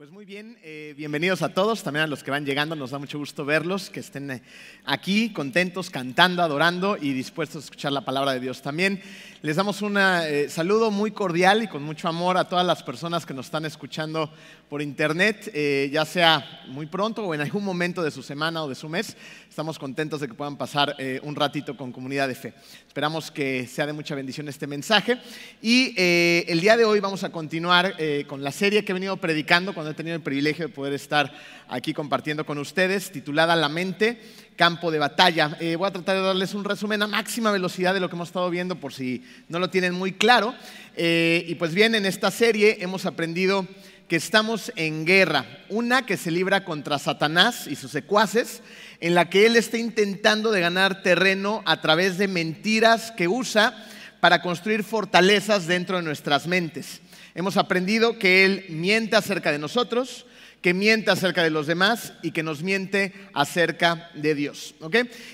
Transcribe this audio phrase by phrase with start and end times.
[0.00, 2.98] Pues muy bien, eh, bienvenidos a todos, también a los que van llegando, nos da
[2.98, 4.42] mucho gusto verlos, que estén eh,
[4.86, 9.02] aquí contentos, cantando, adorando y dispuestos a escuchar la palabra de Dios también.
[9.42, 13.26] Les damos un eh, saludo muy cordial y con mucho amor a todas las personas
[13.26, 14.32] que nos están escuchando
[14.70, 15.52] por internet,
[15.90, 19.16] ya sea muy pronto o en algún momento de su semana o de su mes.
[19.48, 22.54] Estamos contentos de que puedan pasar un ratito con comunidad de fe.
[22.86, 25.18] Esperamos que sea de mucha bendición este mensaje.
[25.60, 27.96] Y el día de hoy vamos a continuar
[28.28, 31.32] con la serie que he venido predicando cuando he tenido el privilegio de poder estar
[31.68, 34.20] aquí compartiendo con ustedes, titulada La mente,
[34.56, 35.56] campo de batalla.
[35.60, 38.28] Eh, voy a tratar de darles un resumen a máxima velocidad de lo que hemos
[38.28, 40.54] estado viendo por si no lo tienen muy claro.
[40.96, 43.66] Eh, y pues bien, en esta serie hemos aprendido
[44.08, 48.60] que estamos en guerra, una que se libra contra Satanás y sus secuaces,
[49.00, 53.86] en la que él está intentando de ganar terreno a través de mentiras que usa
[54.20, 57.00] para construir fortalezas dentro de nuestras mentes.
[57.34, 60.26] Hemos aprendido que Él miente acerca de nosotros,
[60.60, 64.74] que miente acerca de los demás y que nos miente acerca de Dios.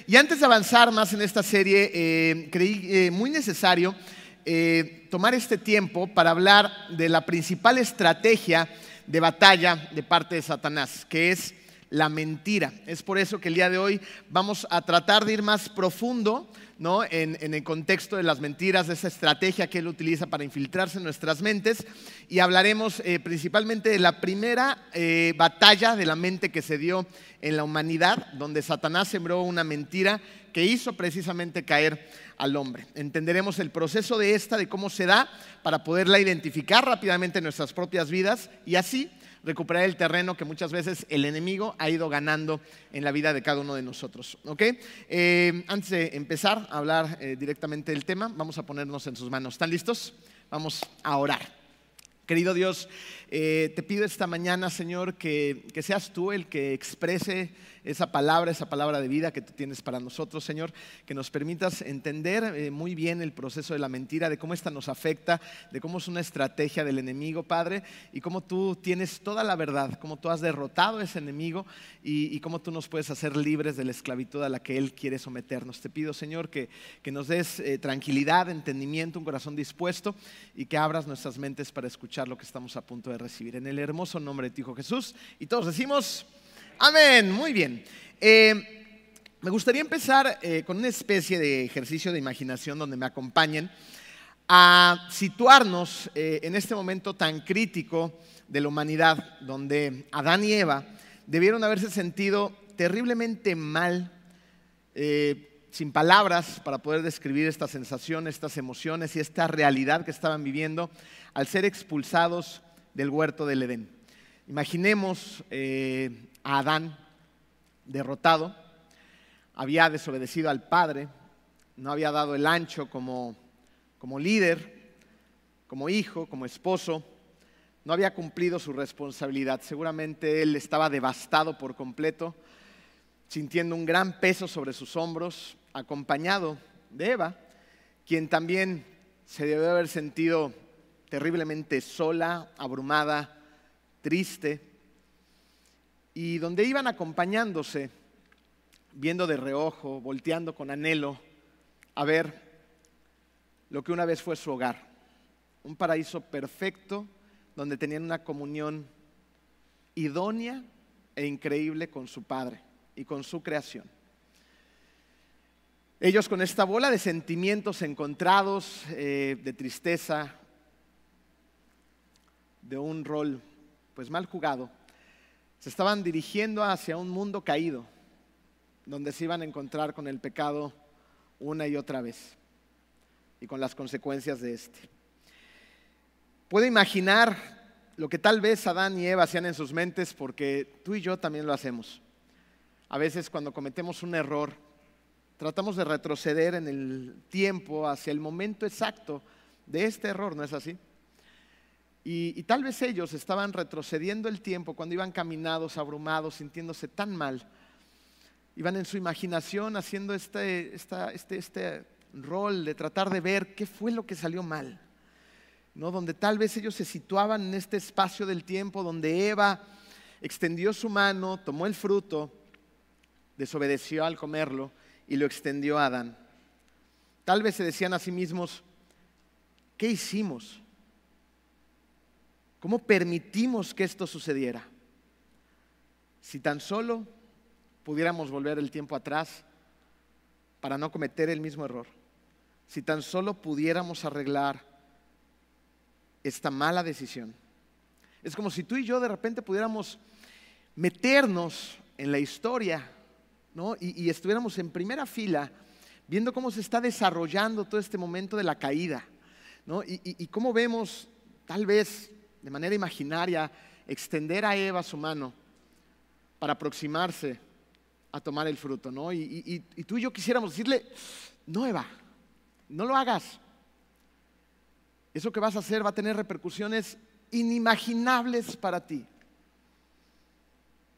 [0.06, 3.94] Y antes de avanzar más en esta serie, eh, creí eh, muy necesario
[4.44, 8.68] eh, tomar este tiempo para hablar de la principal estrategia
[9.06, 11.54] de batalla de parte de Satanás, que es
[11.90, 12.72] la mentira.
[12.86, 16.50] Es por eso que el día de hoy vamos a tratar de ir más profundo
[16.78, 17.04] ¿no?
[17.04, 21.04] en, el contexto de las mentiras, de esa estrategia que él utiliza para infiltrarse en
[21.04, 21.86] nuestras mentes.
[22.28, 27.06] Y hablaremos eh, principalmente de la primera eh, batalla de la mente que se dio
[27.40, 30.20] en la humanidad, donde Satanás sembró una mentira
[30.52, 32.86] que hizo precisamente caer al hombre.
[32.94, 35.28] Entenderemos el proceso de esta, de cómo se da,
[35.62, 39.10] para poderla identificar rápidamente en nuestras propias vidas y así
[39.46, 42.60] recuperar el terreno que muchas veces el enemigo ha ido ganando
[42.92, 44.36] en la vida de cada uno de nosotros.
[45.08, 49.30] Eh, antes de empezar a hablar eh, directamente del tema, vamos a ponernos en sus
[49.30, 49.54] manos.
[49.54, 50.14] ¿Están listos?
[50.50, 51.56] Vamos a orar.
[52.26, 52.88] Querido Dios,
[53.28, 57.50] eh, te pido esta mañana, Señor, que, seas tú el que exprese
[57.82, 60.72] esa palabra, esa palabra de vida que tú tienes para nosotros, Señor,
[61.04, 64.70] que nos permitas entender eh, muy bien el proceso de la mentira, de cómo esta
[64.70, 67.82] nos afecta, de cómo es una estrategia del enemigo, Padre,
[68.12, 71.64] y cómo tú tienes toda la verdad, cómo tú has derrotado a ese enemigo
[72.02, 75.18] y, cómo tú nos puedes hacer libres de la esclavitud a la que Él quiere
[75.18, 75.80] someternos.
[75.80, 76.68] Te pido, Señor, que,
[77.02, 80.14] que nos des eh, tranquilidad, entendimiento, un corazón dispuesto
[80.54, 83.56] y que abras nuestras mentes para escuchar lo que estamos a punto de recibir.
[83.56, 85.14] En el hermoso nombre de tu Hijo Jesús.
[85.38, 86.26] Y todos decimos...
[86.78, 87.82] Amén, muy bien.
[88.20, 89.00] Eh,
[89.40, 93.70] me gustaría empezar eh, con una especie de ejercicio de imaginación donde me acompañen
[94.46, 100.84] a situarnos eh, en este momento tan crítico de la humanidad, donde Adán y Eva
[101.26, 104.12] debieron haberse sentido terriblemente mal,
[105.70, 110.90] sin palabras para poder describir esta sensación, estas emociones y esta realidad que estaban viviendo
[111.34, 112.62] al ser expulsados
[112.96, 113.90] del huerto del Edén.
[114.48, 115.44] Imaginemos
[116.42, 116.96] a Adán
[117.84, 118.56] derrotado,
[119.54, 121.08] había desobedecido al Padre,
[121.76, 123.36] no había dado el ancho como,
[123.98, 124.94] como líder,
[125.66, 127.04] como hijo, como esposo,
[127.84, 129.60] no había cumplido su responsabilidad.
[129.60, 132.34] Seguramente él estaba devastado por completo,
[133.28, 136.56] sintiendo un gran peso sobre sus hombros, acompañado
[136.88, 137.36] de Eva,
[138.06, 138.86] quien también
[139.26, 140.50] se debe haber sentido
[141.08, 143.40] terriblemente sola, abrumada,
[144.00, 144.60] triste
[146.14, 147.90] y donde iban acompañándose,
[148.92, 151.20] viendo de reojo, volteando con anhelo
[151.94, 152.46] a ver
[153.70, 154.86] lo que una vez fue su hogar,
[155.62, 157.06] un paraíso perfecto
[157.54, 158.86] donde tenían una comunión
[159.94, 160.62] idónea
[161.14, 162.60] e increíble con su Padre
[162.94, 163.84] y con su creación.
[165.98, 170.38] Ellos con esta bola de sentimientos encontrados, eh, de tristeza,
[172.68, 173.40] de un rol
[173.94, 174.70] pues mal jugado,
[175.58, 177.86] se estaban dirigiendo hacia un mundo caído,
[178.84, 180.72] donde se iban a encontrar con el pecado
[181.38, 182.36] una y otra vez
[183.40, 184.88] y con las consecuencias de este.
[186.48, 187.36] Puedo imaginar
[187.96, 191.18] lo que tal vez Adán y Eva hacían en sus mentes, porque tú y yo
[191.18, 192.00] también lo hacemos.
[192.88, 194.52] A veces cuando cometemos un error,
[195.38, 199.22] tratamos de retroceder en el tiempo hacia el momento exacto
[199.66, 200.78] de este error, ¿no es así?
[202.08, 207.44] Y, tal vez ellos estaban retrocediendo el tiempo cuando iban caminados, abrumados, sintiéndose tan mal.
[208.54, 213.90] Iban en su imaginación haciendo este, este, este rol de tratar de ver qué fue
[213.90, 214.80] lo que salió mal.
[215.74, 215.90] ¿no?
[215.90, 219.64] Donde tal vez ellos se situaban en este espacio del tiempo donde Eva
[220.20, 222.32] extendió su mano, tomó el fruto,
[223.36, 224.70] desobedeció al comerlo
[225.08, 226.16] y lo extendió a Adán.
[227.24, 228.62] Tal vez se decían a sí mismos,
[229.76, 230.62] ¿qué hicimos?
[232.60, 234.66] ¿Cómo permitimos que esto sucediera?
[236.20, 237.06] Si tan solo
[237.84, 239.44] pudiéramos volver el tiempo atrás
[240.60, 241.86] para no cometer el mismo error.
[242.66, 244.64] Si tan solo pudiéramos arreglar
[246.24, 247.32] esta mala decisión.
[248.24, 250.00] Es como si tú y yo de repente pudiéramos
[250.74, 252.90] meternos en la historia
[253.80, 255.50] y, estuviéramos en primera fila
[256.08, 259.06] viendo cómo se está desarrollando todo este momento de la caída
[259.86, 261.08] y, y cómo vemos
[261.46, 262.10] tal vez
[262.46, 263.50] de manera imaginaria
[263.88, 265.32] extender a Eva su mano
[266.38, 267.40] para aproximarse
[268.12, 269.12] a tomar el fruto, ¿no?
[269.12, 270.86] Y, tú y yo quisiéramos decirle,
[271.44, 271.84] no, Eva,
[272.68, 273.40] no lo hagas.
[275.12, 276.96] Eso que vas a hacer va a tener repercusiones
[277.32, 279.04] inimaginables para ti.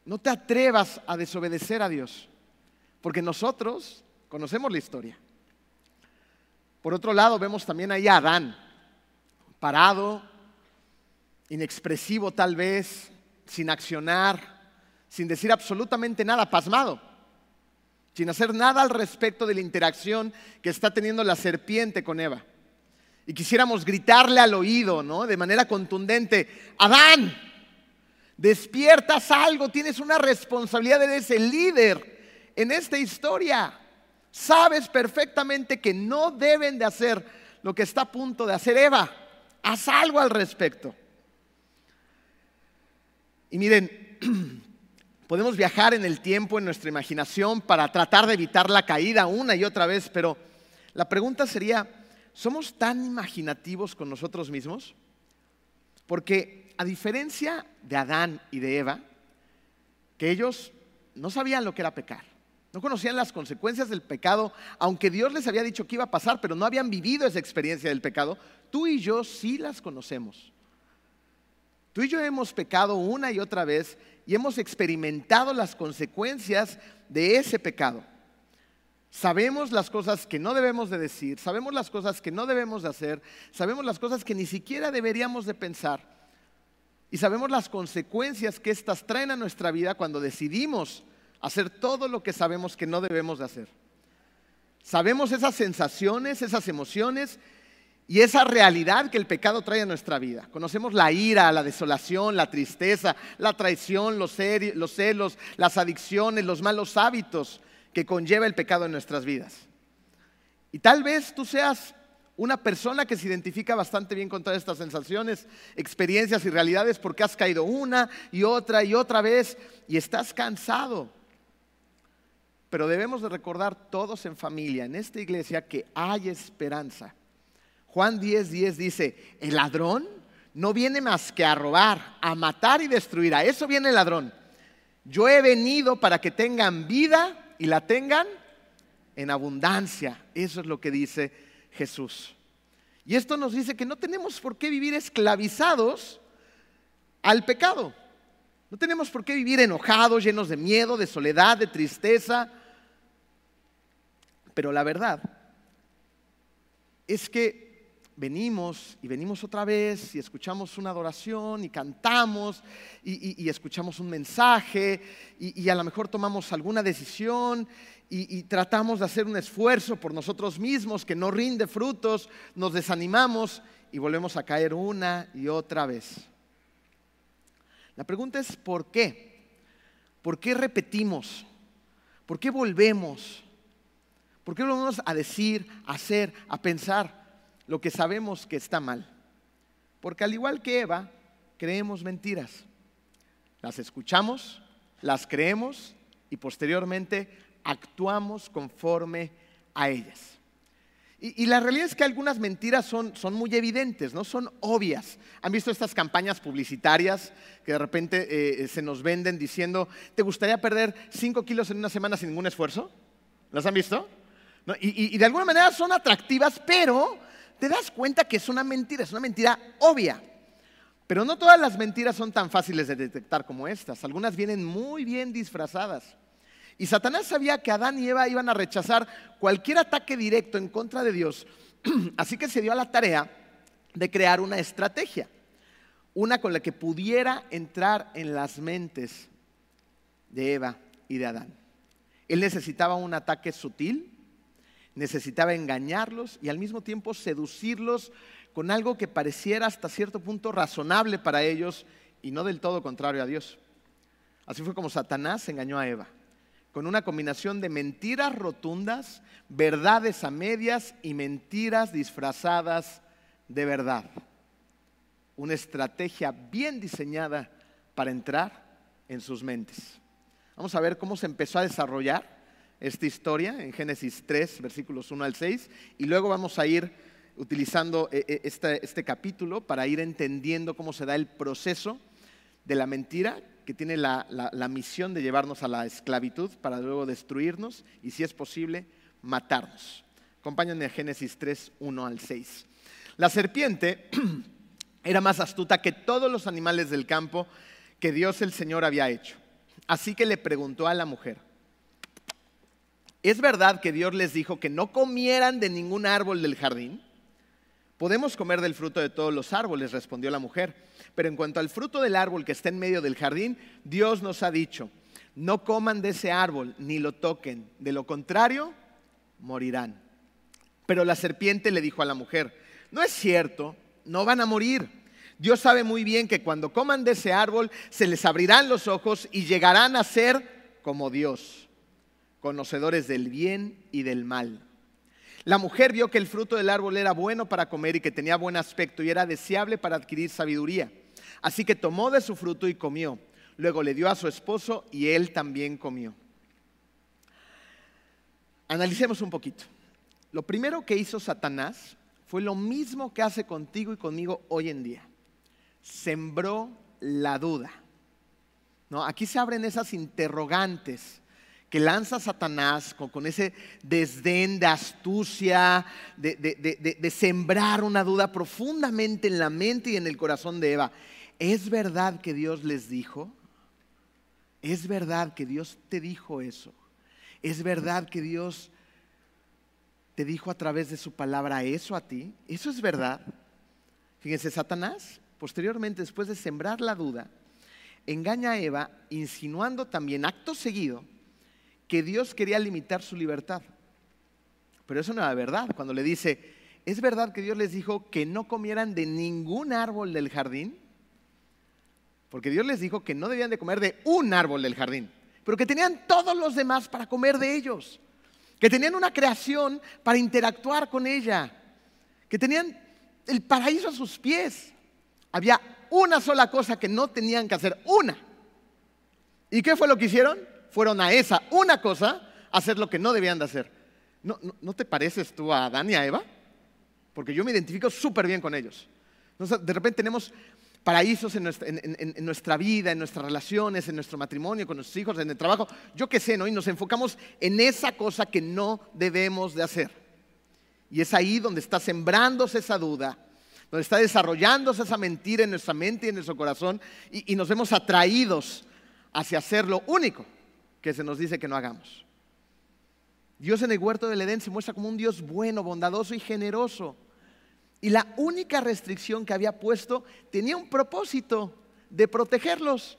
[0.05, 2.29] No te atrevas a desobedecer a Dios,
[3.01, 5.19] porque nosotros conocemos la historia.
[6.83, 8.55] Por otro lado, vemos también ahí a Adán,
[9.59, 10.37] parado,
[11.49, 13.11] inexpresivo tal vez,
[13.47, 14.59] sin accionar,
[15.09, 17.01] sin decir absolutamente nada, pasmado,
[18.15, 22.45] sin hacer nada al respecto de la interacción que está teniendo la serpiente con Eva.
[23.27, 25.27] Y quisiéramos gritarle al oído, ¿no?
[25.27, 27.37] De manera contundente, Adán,
[28.37, 33.79] despiertas algo, tienes una responsabilidad, eres el líder en esta historia.
[34.31, 37.25] Sabes perfectamente que no deben de hacer
[37.63, 39.11] lo que está a punto de hacer Eva.
[39.63, 40.95] Haz algo al respecto.
[43.51, 43.91] Y miren,
[45.29, 49.55] Podemos viajar en el tiempo, en nuestra imaginación, para tratar de evitar la caída una
[49.55, 50.39] y otra vez, pero
[50.95, 51.87] la pregunta sería,
[52.33, 54.95] ¿somos tan imaginativos con nosotros mismos?
[56.07, 59.01] Porque a diferencia de Adán y de Eva,
[60.17, 60.73] que ellos
[61.15, 62.25] no sabían lo que era pecar,
[62.73, 66.41] no conocían las consecuencias del pecado, aunque Dios les había dicho que iba a pasar,
[66.41, 68.39] pero no habían vivido esa experiencia del pecado,
[68.71, 70.55] tú y yo sí las conocemos.
[71.99, 76.79] Tú y yo hemos pecado una y otra vez y hemos experimentado las consecuencias
[77.09, 78.05] de ese pecado.
[79.11, 82.91] Sabemos las cosas que no debemos de decir, sabemos las cosas que no debemos de
[82.91, 86.01] hacer, sabemos las cosas que ni siquiera deberíamos de pensar
[87.11, 91.03] y sabemos las consecuencias que éstas traen a nuestra vida cuando decidimos
[91.41, 93.69] hacer todo lo que sabemos que no debemos de hacer.
[94.85, 97.41] Sabemos esas sensaciones, esas emociones
[98.11, 100.49] y esa realidad que el pecado trae a nuestra vida.
[100.51, 106.97] Conocemos la ira, la desolación, la tristeza, la traición, los, celos, las adicciones, los malos
[106.97, 107.61] hábitos
[107.93, 109.57] que conlleva el pecado en nuestras vidas.
[110.73, 111.95] Y tal vez tú seas
[112.39, 115.47] una persona que se identifica bastante bien con todas estas sensaciones,
[115.77, 121.11] experiencias y realidades porque has caído una y otra y otra vez y estás cansado.
[122.71, 127.15] Pero debemos de recordar todos en familia, en esta iglesia, que hay esperanza
[127.89, 130.09] Juan 10, 10 dice, el ladrón
[130.55, 133.35] no viene más que a robar, a matar y destruir.
[133.35, 134.33] A eso viene el ladrón.
[135.05, 138.27] Yo he venido para que tengan vida y la tengan
[139.17, 140.23] en abundancia.
[140.35, 141.33] Eso es lo que dice
[141.73, 142.35] Jesús.
[143.07, 146.21] Y esto nos dice que no tenemos por qué vivir esclavizados
[147.23, 147.95] al pecado.
[148.71, 152.53] No tenemos por qué vivir enojados, llenos de miedo, de soledad, de tristeza.
[154.53, 155.23] Pero la verdad
[157.07, 157.68] es que
[158.19, 162.65] venimos y venimos otra vez y escuchamos una adoración y cantamos
[163.05, 165.01] y, escuchamos un mensaje
[165.39, 167.69] y, a lo mejor tomamos alguna decisión
[168.11, 173.63] y, tratamos de hacer un esfuerzo por nosotros mismos que no rinde frutos, nos desanimamos
[173.93, 176.17] y volvemos a caer una y otra vez.
[177.95, 179.47] La pregunta es ¿por qué?
[180.23, 181.47] ¿Por qué repetimos?
[182.27, 183.45] ¿Por qué volvemos?
[184.43, 187.28] ¿Por qué volvemos a decir, a hacer, a pensar?
[187.69, 189.07] Lo que sabemos que está mal.
[190.01, 191.13] Porque al igual que Eva,
[191.59, 192.65] creemos mentiras.
[193.61, 194.61] Las escuchamos,
[195.03, 195.95] las creemos
[196.31, 197.29] y posteriormente
[197.63, 199.31] actuamos conforme
[199.75, 200.39] a ellas.
[201.21, 205.19] Y, la realidad es que algunas mentiras son, son, muy evidentes, no son obvias.
[205.43, 207.33] ¿Han visto estas campañas publicitarias
[207.65, 211.89] que de repente eh, se nos venden diciendo, ¿te gustaría perder 5 kilos en una
[211.89, 212.93] semana sin ningún esfuerzo?
[213.51, 214.09] ¿Las han visto?
[214.81, 217.19] y, de alguna manera son atractivas, pero
[217.59, 220.23] te das cuenta que es una mentira, es una mentira obvia.
[221.07, 224.05] Pero no todas las mentiras son tan fáciles de detectar como estas.
[224.05, 226.05] Algunas vienen muy bien disfrazadas.
[226.77, 229.09] Y Satanás sabía que Adán y Eva iban a rechazar
[229.41, 231.47] cualquier ataque directo en contra de Dios.
[232.17, 233.31] Así que se dio a la tarea
[233.95, 235.29] de crear una estrategia,
[236.15, 239.29] una con la que pudiera entrar en las mentes
[240.29, 240.77] de Eva
[241.09, 241.55] y de Adán.
[242.29, 244.18] Él necesitaba un ataque sutil,
[244.99, 248.13] necesitaba engañarlos y al mismo tiempo seducirlos
[248.53, 251.87] con algo que pareciera hasta cierto punto razonable para ellos
[252.21, 253.59] y no del todo contrario a Dios.
[254.45, 256.09] Así fue como Satanás engañó a Eva,
[256.73, 263.01] con una combinación de mentiras rotundas, verdades a medias y mentiras disfrazadas
[263.47, 264.11] de verdad.
[265.37, 267.51] Una estrategia bien diseñada
[267.95, 268.65] para entrar
[269.09, 270.01] en sus mentes.
[270.57, 272.38] Vamos a ver cómo se empezó a desarrollar
[272.81, 276.93] esta historia en Génesis 3, versículos 1 al 6, y luego vamos a ir
[277.37, 281.99] utilizando este, este, capítulo para ir entendiendo cómo se da el proceso
[282.65, 287.07] de la mentira que tiene la, la misión de llevarnos a la esclavitud para luego
[287.07, 288.87] destruirnos y si es posible
[289.23, 290.05] matarnos.
[290.41, 292.67] Acompáñenme a Génesis 3, 1 al 6.
[293.17, 294.09] La serpiente
[295.05, 297.47] era más astuta que todos los animales del campo
[298.01, 299.37] que Dios el Señor había hecho.
[299.87, 301.39] Así que le preguntó a la mujer,
[303.23, 307.03] ¿es verdad que Dios les dijo que no comieran de ningún árbol del jardín?
[307.99, 310.75] Podemos comer del fruto de todos los árboles, respondió la mujer.
[311.15, 314.43] Pero en cuanto al fruto del árbol que está en medio del jardín, Dios nos
[314.45, 314.89] ha dicho,
[315.35, 318.73] no coman de ese árbol ni lo toquen, de lo contrario,
[319.41, 320.01] morirán.
[320.87, 322.57] Pero la serpiente le dijo a la mujer,
[322.91, 324.89] no es cierto, no van a morir.
[325.39, 329.29] Dios sabe muy bien que cuando coman de ese árbol se les abrirán los ojos
[329.31, 331.68] y llegarán a ser como Dios,
[332.41, 334.65] conocedores del bien y del mal.
[335.45, 338.37] La mujer vio que el fruto del árbol era bueno para comer y que tenía
[338.37, 340.93] buen aspecto y era deseable para adquirir sabiduría.
[341.41, 343.19] Así que tomó de su fruto y comió.
[343.57, 346.15] Luego le dio a su esposo y él también comió.
[348.69, 349.65] Analicemos un poquito.
[350.33, 354.83] Lo primero que hizo Satanás fue lo mismo que hace contigo y conmigo hoy en
[354.83, 355.03] día.
[355.81, 357.71] Sembró la duda.
[358.91, 359.05] ¿No?
[359.05, 361.21] Aquí se abren esas interrogantes
[361.71, 365.85] que lanza Satanás con, ese desdén de astucia,
[366.17, 370.93] de, sembrar una duda profundamente en la mente y en el corazón de Eva.
[371.39, 373.31] ¿Es verdad que Dios les dijo?
[374.63, 376.73] ¿Es verdad que Dios te dijo eso?
[377.43, 378.71] ¿Es verdad que Dios
[380.15, 382.33] te dijo a través de su palabra eso a ti?
[382.49, 383.21] ¿Eso es verdad?
[384.21, 387.29] Fíjense, Satanás, posteriormente, después de sembrar la duda,
[388.07, 391.05] engaña a Eva, insinuando también, acto seguido,
[391.89, 393.63] que Dios quería limitar su libertad.
[394.87, 395.69] Pero eso no era verdad.
[395.75, 396.55] Cuando le dice,
[396.85, 400.79] ¿es verdad que Dios les dijo que no comieran de ningún árbol del jardín?
[402.29, 405.11] Porque Dios les dijo que no debían de comer de un árbol del jardín,
[405.45, 407.99] pero que tenían todos los demás para comer de ellos.
[408.61, 411.51] Que tenían una creación para interactuar con ella.
[412.29, 412.79] Que tenían
[413.27, 414.73] el paraíso a sus pies.
[415.33, 418.19] Había una sola cosa que no tenían que hacer, una.
[419.51, 420.39] ¿Y qué fue lo que hicieron?
[420.71, 423.71] Fueron a esa una cosa a hacer lo que no debían de hacer.
[424.23, 426.23] ¿No, no, te pareces tú a Adán y a Eva?
[427.15, 428.89] Porque yo me identifico súper bien con ellos.
[429.39, 430.33] de repente tenemos
[430.83, 435.19] paraísos en nuestra, en, nuestra, vida, en nuestras relaciones, en nuestro matrimonio, con nuestros hijos,
[435.19, 435.69] en el trabajo.
[435.95, 436.47] Yo qué sé, ¿no?
[436.47, 439.91] Y nos enfocamos en esa cosa que no debemos de hacer.
[440.91, 443.19] Y es ahí donde está sembrándose esa duda,
[443.71, 446.81] donde está desarrollándose esa mentira en nuestra mente y en nuestro corazón,
[447.13, 448.65] y, y nos vemos atraídos
[449.13, 450.25] hacia hacer lo único
[450.81, 452.05] que se nos dice que no hagamos.
[453.39, 456.97] Dios en el huerto del Edén se muestra como un Dios bueno, bondadoso y generoso.
[457.81, 461.55] Y la única restricción que había puesto tenía un propósito
[461.91, 462.99] de protegerlos.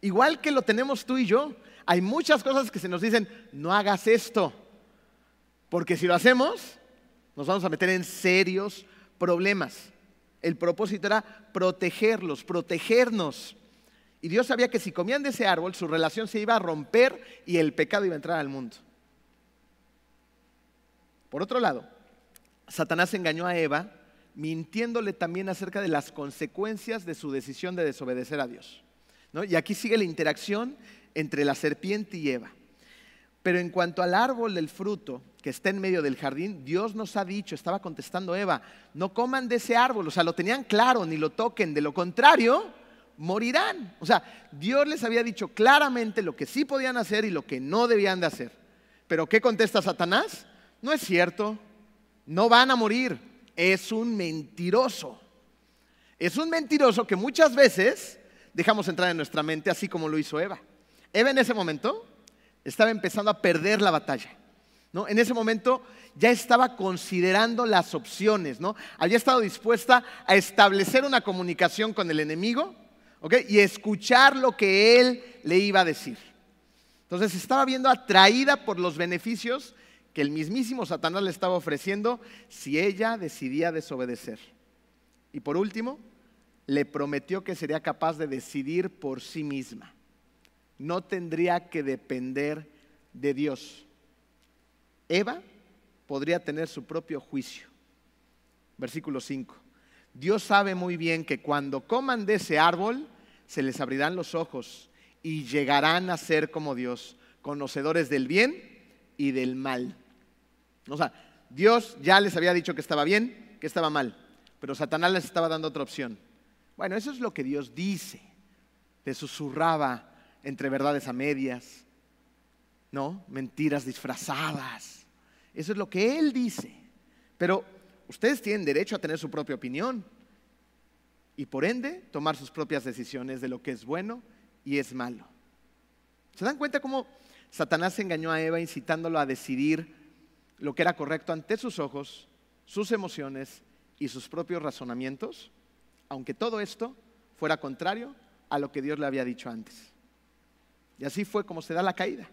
[0.00, 1.54] Igual que lo tenemos tú y yo.
[1.86, 4.52] Hay muchas cosas que se nos dicen, no hagas esto.
[5.68, 6.78] Porque si lo hacemos,
[7.36, 8.84] nos vamos a meter en serios
[9.18, 9.90] problemas.
[10.42, 13.56] El propósito era protegerlos, protegernos.
[14.22, 17.42] Y Dios sabía que si comían de ese árbol, su relación se iba a romper
[17.46, 18.76] y el pecado iba a entrar al mundo.
[21.30, 21.88] Por otro lado,
[22.68, 23.92] Satanás engañó a Eva
[24.34, 28.82] mintiéndole también acerca de las consecuencias de su decisión de desobedecer a Dios.
[29.48, 30.76] Y aquí sigue la interacción
[31.14, 32.50] entre la serpiente y Eva.
[33.42, 37.16] Pero en cuanto al árbol del fruto que está en medio del jardín, Dios nos
[37.16, 38.60] ha dicho, estaba contestando Eva,
[38.92, 41.94] no coman de ese árbol, o sea, lo tenían claro, ni lo toquen, de lo
[41.94, 42.70] contrario,
[43.20, 43.94] morirán.
[44.00, 47.60] O sea, Dios les había dicho claramente lo que sí podían hacer y lo que
[47.60, 48.50] no debían de hacer.
[49.06, 50.46] Pero ¿qué contesta Satanás?
[50.80, 51.58] No es cierto,
[52.24, 53.20] no van a morir,
[53.54, 55.20] es un mentiroso.
[56.18, 58.18] Es un mentiroso que muchas veces
[58.54, 60.58] dejamos entrar en nuestra mente, así como lo hizo Eva.
[61.12, 62.06] Eva en ese momento
[62.64, 64.30] estaba empezando a perder la batalla.
[64.92, 65.06] ¿no?
[65.08, 65.82] En ese momento
[66.14, 68.74] ya estaba considerando las opciones, ¿no?
[68.98, 72.74] Había estado dispuesta a establecer una comunicación con el enemigo
[73.48, 76.18] y escuchar lo que él le iba a decir.
[77.02, 79.74] Entonces estaba viendo atraída por los beneficios
[80.12, 84.38] que el mismísimo Satanás le estaba ofreciendo si ella decidía desobedecer.
[85.32, 85.98] Y por último,
[86.66, 89.94] le prometió que sería capaz de decidir por sí misma.
[90.78, 92.70] No tendría que depender
[93.12, 93.86] de Dios.
[95.08, 95.42] Eva
[96.06, 97.68] podría tener su propio juicio.
[98.78, 99.54] Versículo 5.
[100.14, 103.08] Dios sabe muy bien que cuando coman de ese árbol,
[103.46, 104.90] se les abrirán los ojos
[105.22, 108.54] y llegarán a ser como Dios, conocedores del bien
[109.16, 109.96] y del mal.
[110.88, 111.12] O sea,
[111.50, 114.16] Dios ya les había dicho que estaba bien, que estaba mal,
[114.60, 116.18] pero Satanás les estaba dando otra opción.
[116.76, 118.20] Bueno, eso es lo que Dios dice.
[119.04, 121.84] Le susurraba entre verdades a medias,
[122.90, 123.24] ¿no?
[123.28, 125.06] Mentiras disfrazadas.
[125.54, 126.74] Eso es lo que Él dice.
[127.36, 127.64] Pero
[128.10, 130.04] ustedes tienen derecho a tener su propia opinión
[131.36, 134.22] y por ende tomar sus propias decisiones de lo que es bueno
[134.64, 135.24] y es malo.
[136.34, 137.06] ¿Se dan cuenta cómo
[137.50, 139.94] Satanás engañó a Eva incitándolo a decidir
[140.58, 142.28] lo que era correcto ante sus ojos,
[142.66, 143.62] sus emociones
[143.98, 145.50] y sus propios razonamientos?
[146.10, 146.94] aunque todo esto
[147.38, 148.14] fuera contrario
[148.50, 149.92] a lo que Dios le había dicho antes.
[150.98, 152.28] Y así fue como se da la caída.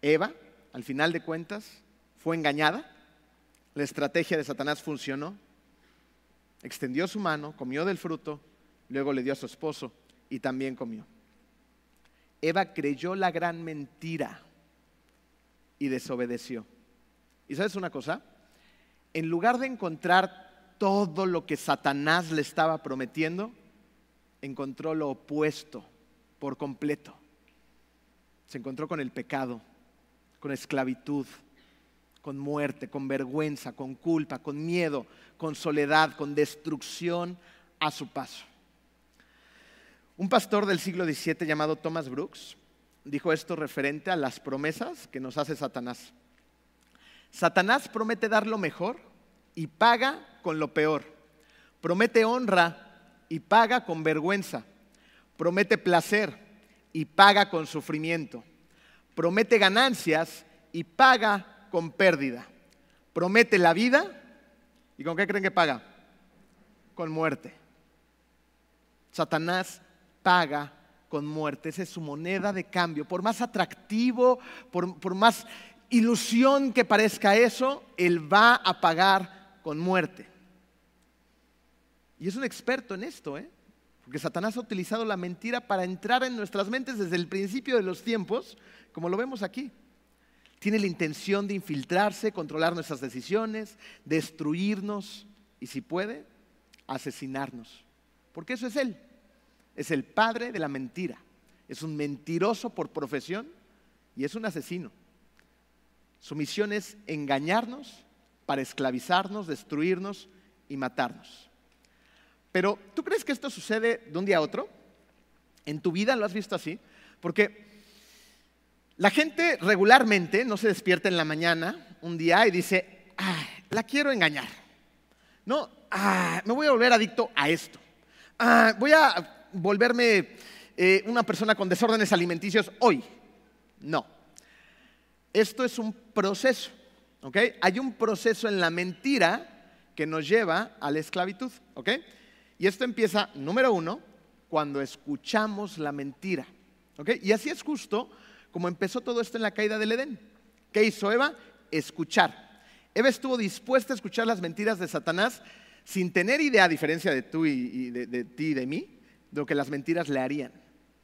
[0.00, 0.32] Eva,
[0.72, 1.82] al final de cuentas,
[2.16, 2.90] fue engañada,
[3.74, 5.36] la estrategia de Satanás funcionó,
[6.62, 8.40] extendió su mano, comió del fruto,
[8.88, 9.92] luego le dio a su esposo
[10.28, 11.06] y también comió.
[12.40, 14.42] Eva creyó la gran mentira
[15.78, 16.64] y desobedeció.
[17.48, 18.22] ¿Y sabes una cosa?
[19.12, 23.52] En lugar de encontrar todo lo que Satanás le estaba prometiendo,
[24.40, 25.84] encontró lo opuesto
[26.38, 27.14] por completo.
[28.46, 29.60] Se encontró con el pecado,
[30.38, 31.26] con esclavitud,
[32.24, 37.36] con muerte, con vergüenza, con culpa, con miedo, con soledad, con destrucción
[37.78, 38.46] a su paso.
[40.16, 42.56] Un pastor del siglo XVII llamado Thomas Brooks
[43.04, 46.14] dijo esto referente a las promesas que nos hace Satanás.
[47.30, 48.96] Satanás promete dar lo mejor
[49.54, 51.04] y paga con lo peor.
[51.82, 54.64] Promete honra y paga con vergüenza.
[55.36, 56.38] Promete placer
[56.90, 58.42] y paga con sufrimiento.
[59.14, 62.46] Promete ganancias y paga con pérdida.
[63.12, 64.06] Promete la vida
[64.96, 65.82] y ¿con qué creen que paga?
[66.94, 67.52] Con muerte.
[69.10, 69.82] Satanás
[70.22, 70.72] paga
[71.08, 71.70] con muerte.
[71.70, 73.04] Esa es su moneda de cambio.
[73.04, 74.38] Por más atractivo,
[74.70, 75.48] por, por más
[75.90, 80.28] ilusión que parezca eso, él va a pagar con muerte.
[82.20, 83.50] Y es un experto en esto, ¿eh?
[84.04, 87.82] Porque Satanás ha utilizado la mentira para entrar en nuestras mentes desde el principio de
[87.82, 88.56] los tiempos,
[88.92, 89.72] como lo vemos aquí.
[90.64, 95.26] Tiene la intención de infiltrarse, controlar nuestras decisiones, destruirnos
[95.60, 96.24] y si puede,
[96.86, 97.84] asesinarnos.
[98.32, 98.96] Porque eso es Él.
[99.76, 101.18] Es el padre de la mentira.
[101.68, 103.46] Es un mentiroso por profesión
[104.16, 104.90] y es un asesino.
[106.18, 108.02] Su misión es engañarnos
[108.46, 110.30] para esclavizarnos, destruirnos
[110.70, 111.50] y matarnos.
[112.52, 114.70] Pero ¿tú crees que esto sucede de un día a otro?
[115.66, 116.78] ¿En tu vida lo has visto así?
[117.20, 117.73] Porque
[118.96, 123.82] la gente regularmente no se despierta en la mañana un día y dice, ah, la
[123.82, 124.48] quiero engañar.
[125.44, 127.78] No, ah, me voy a volver adicto a esto.
[128.38, 130.28] Ah, voy a volverme
[130.76, 133.02] eh, una persona con desórdenes alimenticios hoy.
[133.80, 134.06] No.
[135.32, 136.70] Esto es un proceso.
[137.22, 137.36] ¿ok?
[137.60, 139.50] Hay un proceso en la mentira
[139.96, 141.50] que nos lleva a la esclavitud.
[141.74, 141.90] ¿ok?
[142.58, 144.00] Y esto empieza, número uno,
[144.48, 146.46] cuando escuchamos la mentira.
[147.22, 148.08] Y así es justo
[148.54, 150.16] como empezó todo esto en la caída del Edén.
[150.70, 151.34] ¿Qué hizo Eva?
[151.72, 152.62] Escuchar.
[152.94, 155.42] Eva estuvo dispuesta a escuchar las mentiras de Satanás
[155.82, 159.00] sin tener idea, a diferencia de tú y, de, ti y de mí,
[159.32, 160.52] de lo que las mentiras le harían.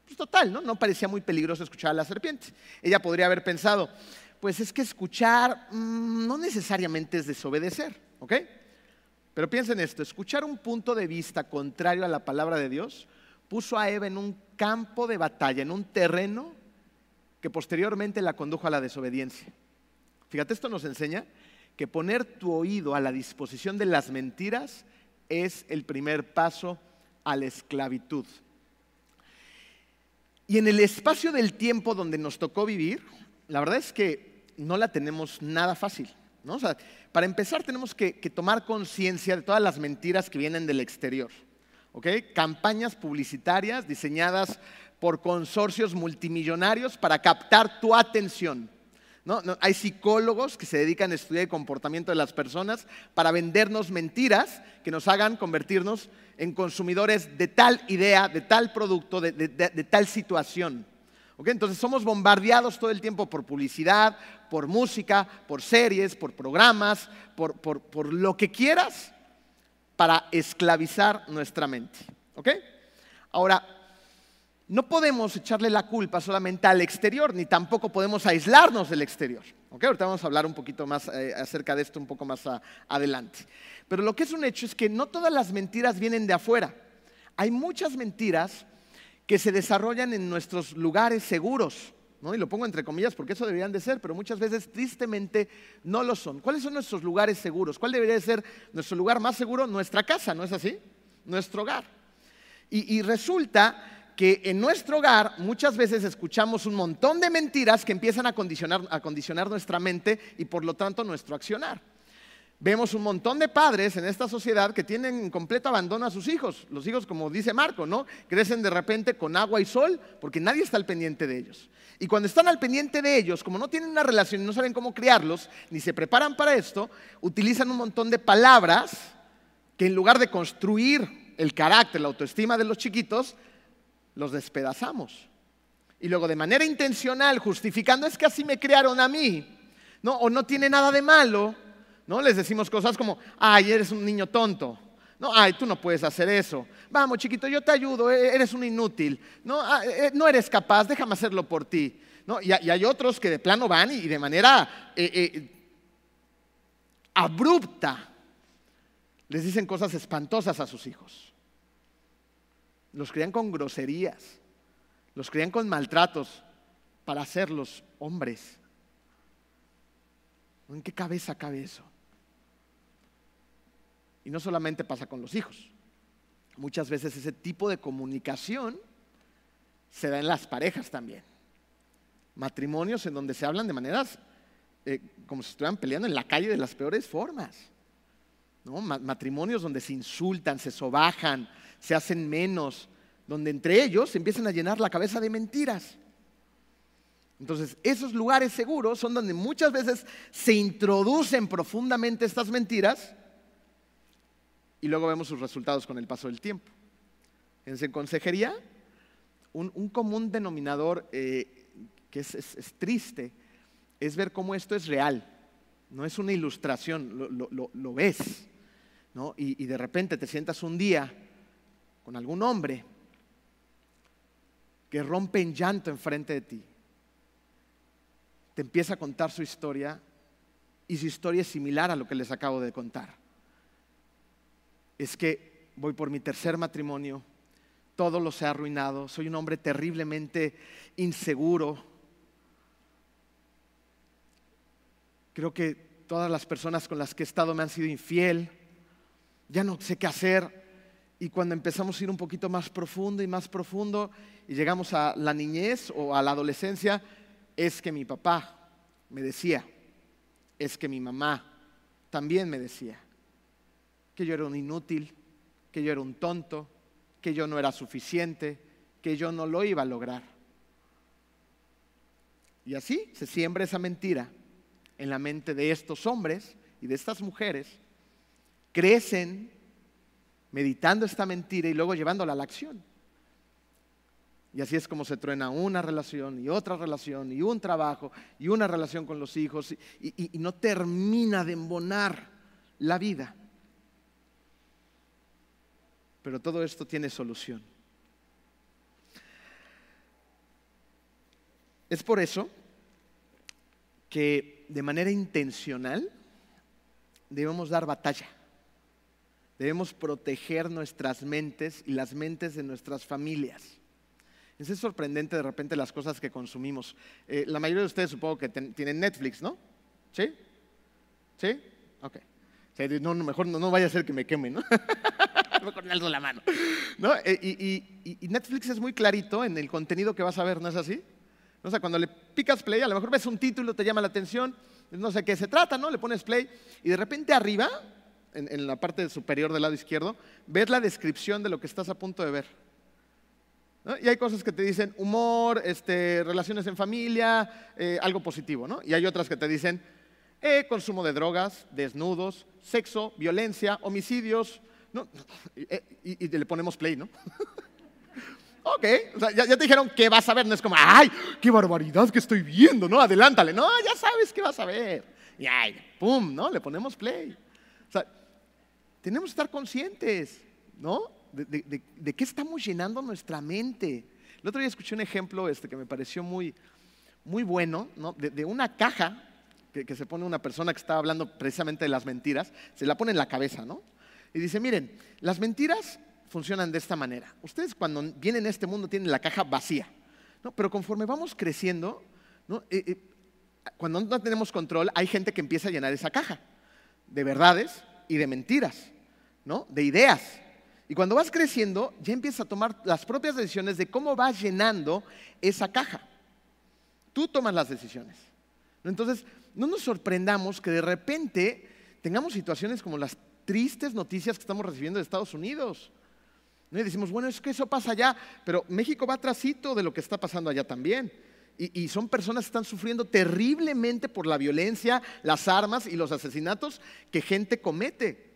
[0.04, 0.60] Pues total, ¿no?
[0.60, 2.46] No parecía muy peligroso escuchar a la serpiente.
[2.82, 3.90] Ella podría haber pensado,
[4.38, 8.32] pues es que escuchar mm, no necesariamente es desobedecer, ¿ok?
[9.34, 13.08] Pero piensen esto, escuchar un punto de vista contrario a la palabra de Dios
[13.48, 16.59] puso a Eva en un campo de batalla, en un terreno
[17.40, 19.52] que posteriormente la condujo a la desobediencia.
[20.28, 21.24] Fíjate, esto nos enseña
[21.76, 24.84] que poner tu oído a la disposición de las mentiras
[25.28, 26.78] es el primer paso
[27.24, 28.26] a la esclavitud.
[30.46, 33.02] Y en el espacio del tiempo donde nos tocó vivir,
[33.48, 36.12] la verdad es que no la tenemos nada fácil.
[36.44, 36.58] ¿no?
[37.12, 41.30] Para empezar, tenemos que, tomar conciencia de todas las mentiras que vienen del exterior.
[42.34, 44.58] Campañas publicitarias diseñadas
[45.00, 48.70] por consorcios multimillonarios para captar tu atención.
[49.60, 54.62] hay psicólogos que se dedican a estudiar el comportamiento de las personas para vendernos mentiras
[54.84, 60.86] que nos hagan convertirnos en consumidores de tal idea, de tal producto, de tal situación.
[61.46, 64.16] Entonces somos bombardeados todo el tiempo por publicidad,
[64.50, 69.12] por música, por series, por programas, por, lo que quieras,
[69.96, 71.98] para esclavizar nuestra mente.
[73.32, 73.64] Ahora,
[74.70, 79.42] no podemos echarle la culpa solamente al exterior, ni tampoco podemos aislarnos del exterior.
[79.68, 79.82] ¿Ok?
[79.82, 82.44] Ahorita vamos a hablar un poquito más eh, acerca de esto un poco más
[82.86, 83.40] adelante.
[83.88, 86.72] Pero lo que es un hecho es que no todas las mentiras vienen de afuera.
[87.36, 88.64] Hay muchas mentiras
[89.26, 91.92] que se desarrollan en nuestros lugares seguros.
[92.20, 92.32] ¿no?
[92.32, 95.48] Y lo pongo entre comillas porque eso deberían de ser, pero muchas veces tristemente
[95.82, 96.38] no lo son.
[96.38, 97.76] ¿Cuáles son nuestros lugares seguros?
[97.76, 99.66] ¿Cuál debería ser nuestro lugar más seguro?
[99.66, 100.78] Nuestra casa, ¿no es así?
[101.24, 101.82] Nuestro hogar.
[102.70, 108.26] y resulta que en nuestro hogar muchas veces escuchamos un montón de mentiras que empiezan
[108.26, 111.80] a condicionar, a condicionar nuestra mente y por lo tanto nuestro accionar.
[112.62, 116.66] Vemos un montón de padres en esta sociedad que tienen completo abandono a sus hijos.
[116.68, 118.04] Los hijos, como dice Marco, ¿no?
[118.28, 121.70] Crecen de repente con agua y sol porque nadie está al pendiente de ellos.
[121.98, 124.74] Y cuando están al pendiente de ellos, como no tienen una relación y no saben
[124.74, 126.90] cómo criarlos, ni se preparan para esto,
[127.22, 128.90] utilizan un montón de palabras
[129.78, 133.36] que en lugar de construir el carácter, la autoestima de los chiquitos,
[134.20, 135.28] los despedazamos.
[135.98, 139.58] Y luego de manera intencional, justificando, es que así me crearon a mí,
[140.02, 140.16] ¿no?
[140.16, 141.54] O no tiene nada de malo,
[142.06, 142.20] ¿no?
[142.20, 144.78] Les decimos cosas como, ay, eres un niño tonto,
[145.18, 146.66] no, ay, tú no puedes hacer eso.
[146.90, 149.20] Vamos, chiquito, yo te ayudo, e-, eres un inútil.
[149.44, 152.00] No, ah, eh, eh, no eres capaz, déjame hacerlo por ti.
[152.26, 152.40] ¿No?
[152.40, 155.50] Y, hay otros que de plano van y, de manera eh,
[157.14, 158.08] abrupta
[159.28, 161.29] les dicen cosas espantosas a sus hijos.
[162.92, 164.38] Los crían con groserías,
[165.14, 166.42] los crían con maltratos
[167.04, 168.58] para hacerlos hombres.
[170.68, 171.82] ¿En qué cabeza cabe eso?
[174.24, 175.70] Y no solamente pasa con los hijos.
[176.56, 178.78] Muchas veces ese tipo de comunicación
[179.90, 181.22] se da en las parejas también.
[182.36, 184.18] Matrimonios en donde se hablan de maneras
[184.84, 187.56] eh, como si estuvieran peleando en la calle de las peores formas.
[188.64, 191.48] Matrimonios donde se insultan, se sobajan,
[191.80, 192.88] se hacen menos,
[193.26, 195.96] donde entre ellos se empiezan a llenar la cabeza de mentiras.
[197.40, 203.14] Entonces, esos lugares seguros son donde muchas veces se introducen profundamente estas mentiras
[204.82, 206.70] y luego vemos sus resultados con el paso del tiempo.
[207.64, 208.54] En consejería,
[209.52, 211.68] un, común denominador eh,
[212.10, 213.32] que es, triste
[214.00, 215.26] es ver cómo esto es real,
[215.90, 217.38] no es una ilustración,
[217.72, 218.46] lo, ves.
[219.36, 221.12] Y, y de repente te sientas un día
[222.10, 222.84] con algún hombre
[224.90, 226.60] que rompe en llanto enfrente de ti.
[228.52, 230.02] Te empieza a contar su historia
[230.88, 233.14] y su historia es similar a lo que les acabo de contar.
[234.98, 237.22] Es que voy por mi tercer matrimonio,
[237.94, 240.56] todo lo se ha arruinado, soy un hombre terriblemente
[240.96, 241.80] inseguro.
[245.32, 245.76] Creo que
[246.08, 248.50] todas las personas con las que he estado me han sido infiel,
[249.48, 250.59] ya no sé qué hacer,
[251.22, 254.10] y cuando empezamos a ir un poquito más profundo y más profundo
[254.48, 257.02] y llegamos a la niñez o a la adolescencia,
[257.54, 258.70] es que mi papá
[259.10, 259.62] me decía,
[260.58, 261.44] es que mi mamá
[262.08, 262.98] también me decía
[264.14, 265.12] que yo era un inútil,
[265.70, 266.66] que yo era un tonto,
[267.20, 268.58] que yo no era suficiente,
[269.02, 270.22] que yo no lo iba a lograr.
[272.64, 274.30] Y así se siembra esa mentira
[274.96, 277.66] en la mente de estos hombres y de estas mujeres.
[278.72, 279.59] Crecen
[280.52, 282.82] meditando esta mentira y luego llevándola a la acción.
[284.52, 288.48] Y así es como se truena una relación y otra relación y un trabajo y
[288.48, 292.28] una relación con los hijos y, no termina de embonar
[292.80, 293.34] la vida.
[296.22, 297.62] Pero todo esto tiene solución.
[301.88, 302.48] Es por eso
[304.08, 306.10] que de manera intencional
[307.28, 308.26] debemos dar batalla
[309.60, 313.76] Debemos proteger nuestras mentes y las mentes de nuestras familias.
[314.58, 316.96] Es sorprendente de repente las cosas que consumimos.
[317.28, 319.58] Eh, la mayoría de ustedes supongo que tienen Netflix, ¿no?
[320.12, 320.32] ¿Sí?
[321.36, 321.60] ¿Sí?
[322.00, 322.16] Ok.
[323.02, 324.62] no, mejor no, vaya a ser que me queme, ¿no?
[325.62, 326.40] mejor alzo la mano.
[326.96, 327.14] ¿No?
[327.22, 330.76] Eh, y, Netflix es muy clarito en el contenido que vas a ver, ¿no es
[330.76, 331.02] así?
[331.62, 334.06] O sea, cuando le picas play, a lo mejor ves un título, te llama la
[334.06, 334.56] atención,
[334.90, 335.90] no sé qué se trata, ¿no?
[335.90, 336.48] Le pones play
[336.82, 337.68] y de repente arriba
[338.34, 340.16] en, la parte superior del lado izquierdo,
[340.46, 342.46] ves la descripción de lo que estás a punto de ver.
[344.02, 348.80] Y hay cosas que te dicen humor, este, relaciones en familia, eh, algo positivo, ¿no?
[348.84, 349.82] Y hay otras que te dicen
[350.42, 354.60] eh, consumo de drogas, desnudos, sexo, violencia, homicidios,
[354.92, 355.08] ¿no?
[355.56, 357.08] y, eh, le ponemos play, ¿no?
[358.62, 358.84] ok,
[359.18, 362.18] ya, ya, te dijeron qué vas a ver, no es como, ay, qué barbaridad que
[362.18, 363.00] estoy viendo, ¿no?
[363.00, 365.04] Adelántale, no, ya sabes qué vas a ver.
[365.38, 366.50] Y ay, pum, ¿no?
[366.50, 367.34] Le ponemos play.
[367.88, 368.06] O sea,
[369.00, 370.40] tenemos que estar conscientes,
[370.78, 371.02] ¿no?
[371.32, 374.04] De, qué estamos llenando nuestra mente.
[374.42, 376.54] El otro día escuché un ejemplo este, que me pareció muy,
[377.24, 378.12] muy bueno, ¿no?
[378.12, 379.22] de, una caja
[379.72, 383.12] que, se pone una persona que estaba hablando precisamente de las mentiras, se la pone
[383.12, 383.82] en la cabeza, ¿no?
[384.34, 387.34] Y dice, miren, las mentiras funcionan de esta manera.
[387.42, 389.88] Ustedes cuando vienen a este mundo tienen la caja vacía,
[390.42, 390.52] ¿no?
[390.52, 392.02] pero conforme vamos creciendo.
[392.70, 392.96] Eh, eh,
[393.76, 396.40] cuando no tenemos control, hay gente que empieza a llenar esa caja
[397.06, 398.90] de verdades y de mentiras,
[399.44, 399.68] ¿no?
[399.70, 400.20] de ideas.
[400.88, 405.04] Y cuando vas creciendo, ya empiezas a tomar las propias decisiones de cómo vas llenando
[405.40, 406.00] esa caja.
[407.12, 408.16] Tú tomas las decisiones.
[408.82, 411.68] Entonces, no nos sorprendamos que de repente
[412.02, 415.92] tengamos situaciones como las tristes noticias que estamos recibiendo de Estados Unidos.
[416.72, 420.00] Y decimos, bueno, es que eso pasa allá, pero México va trasito de lo que
[420.00, 421.12] está pasando allá también.
[421.62, 426.80] Y, son personas que están sufriendo terriblemente por la violencia, las armas y los asesinatos
[427.10, 428.30] que gente comete.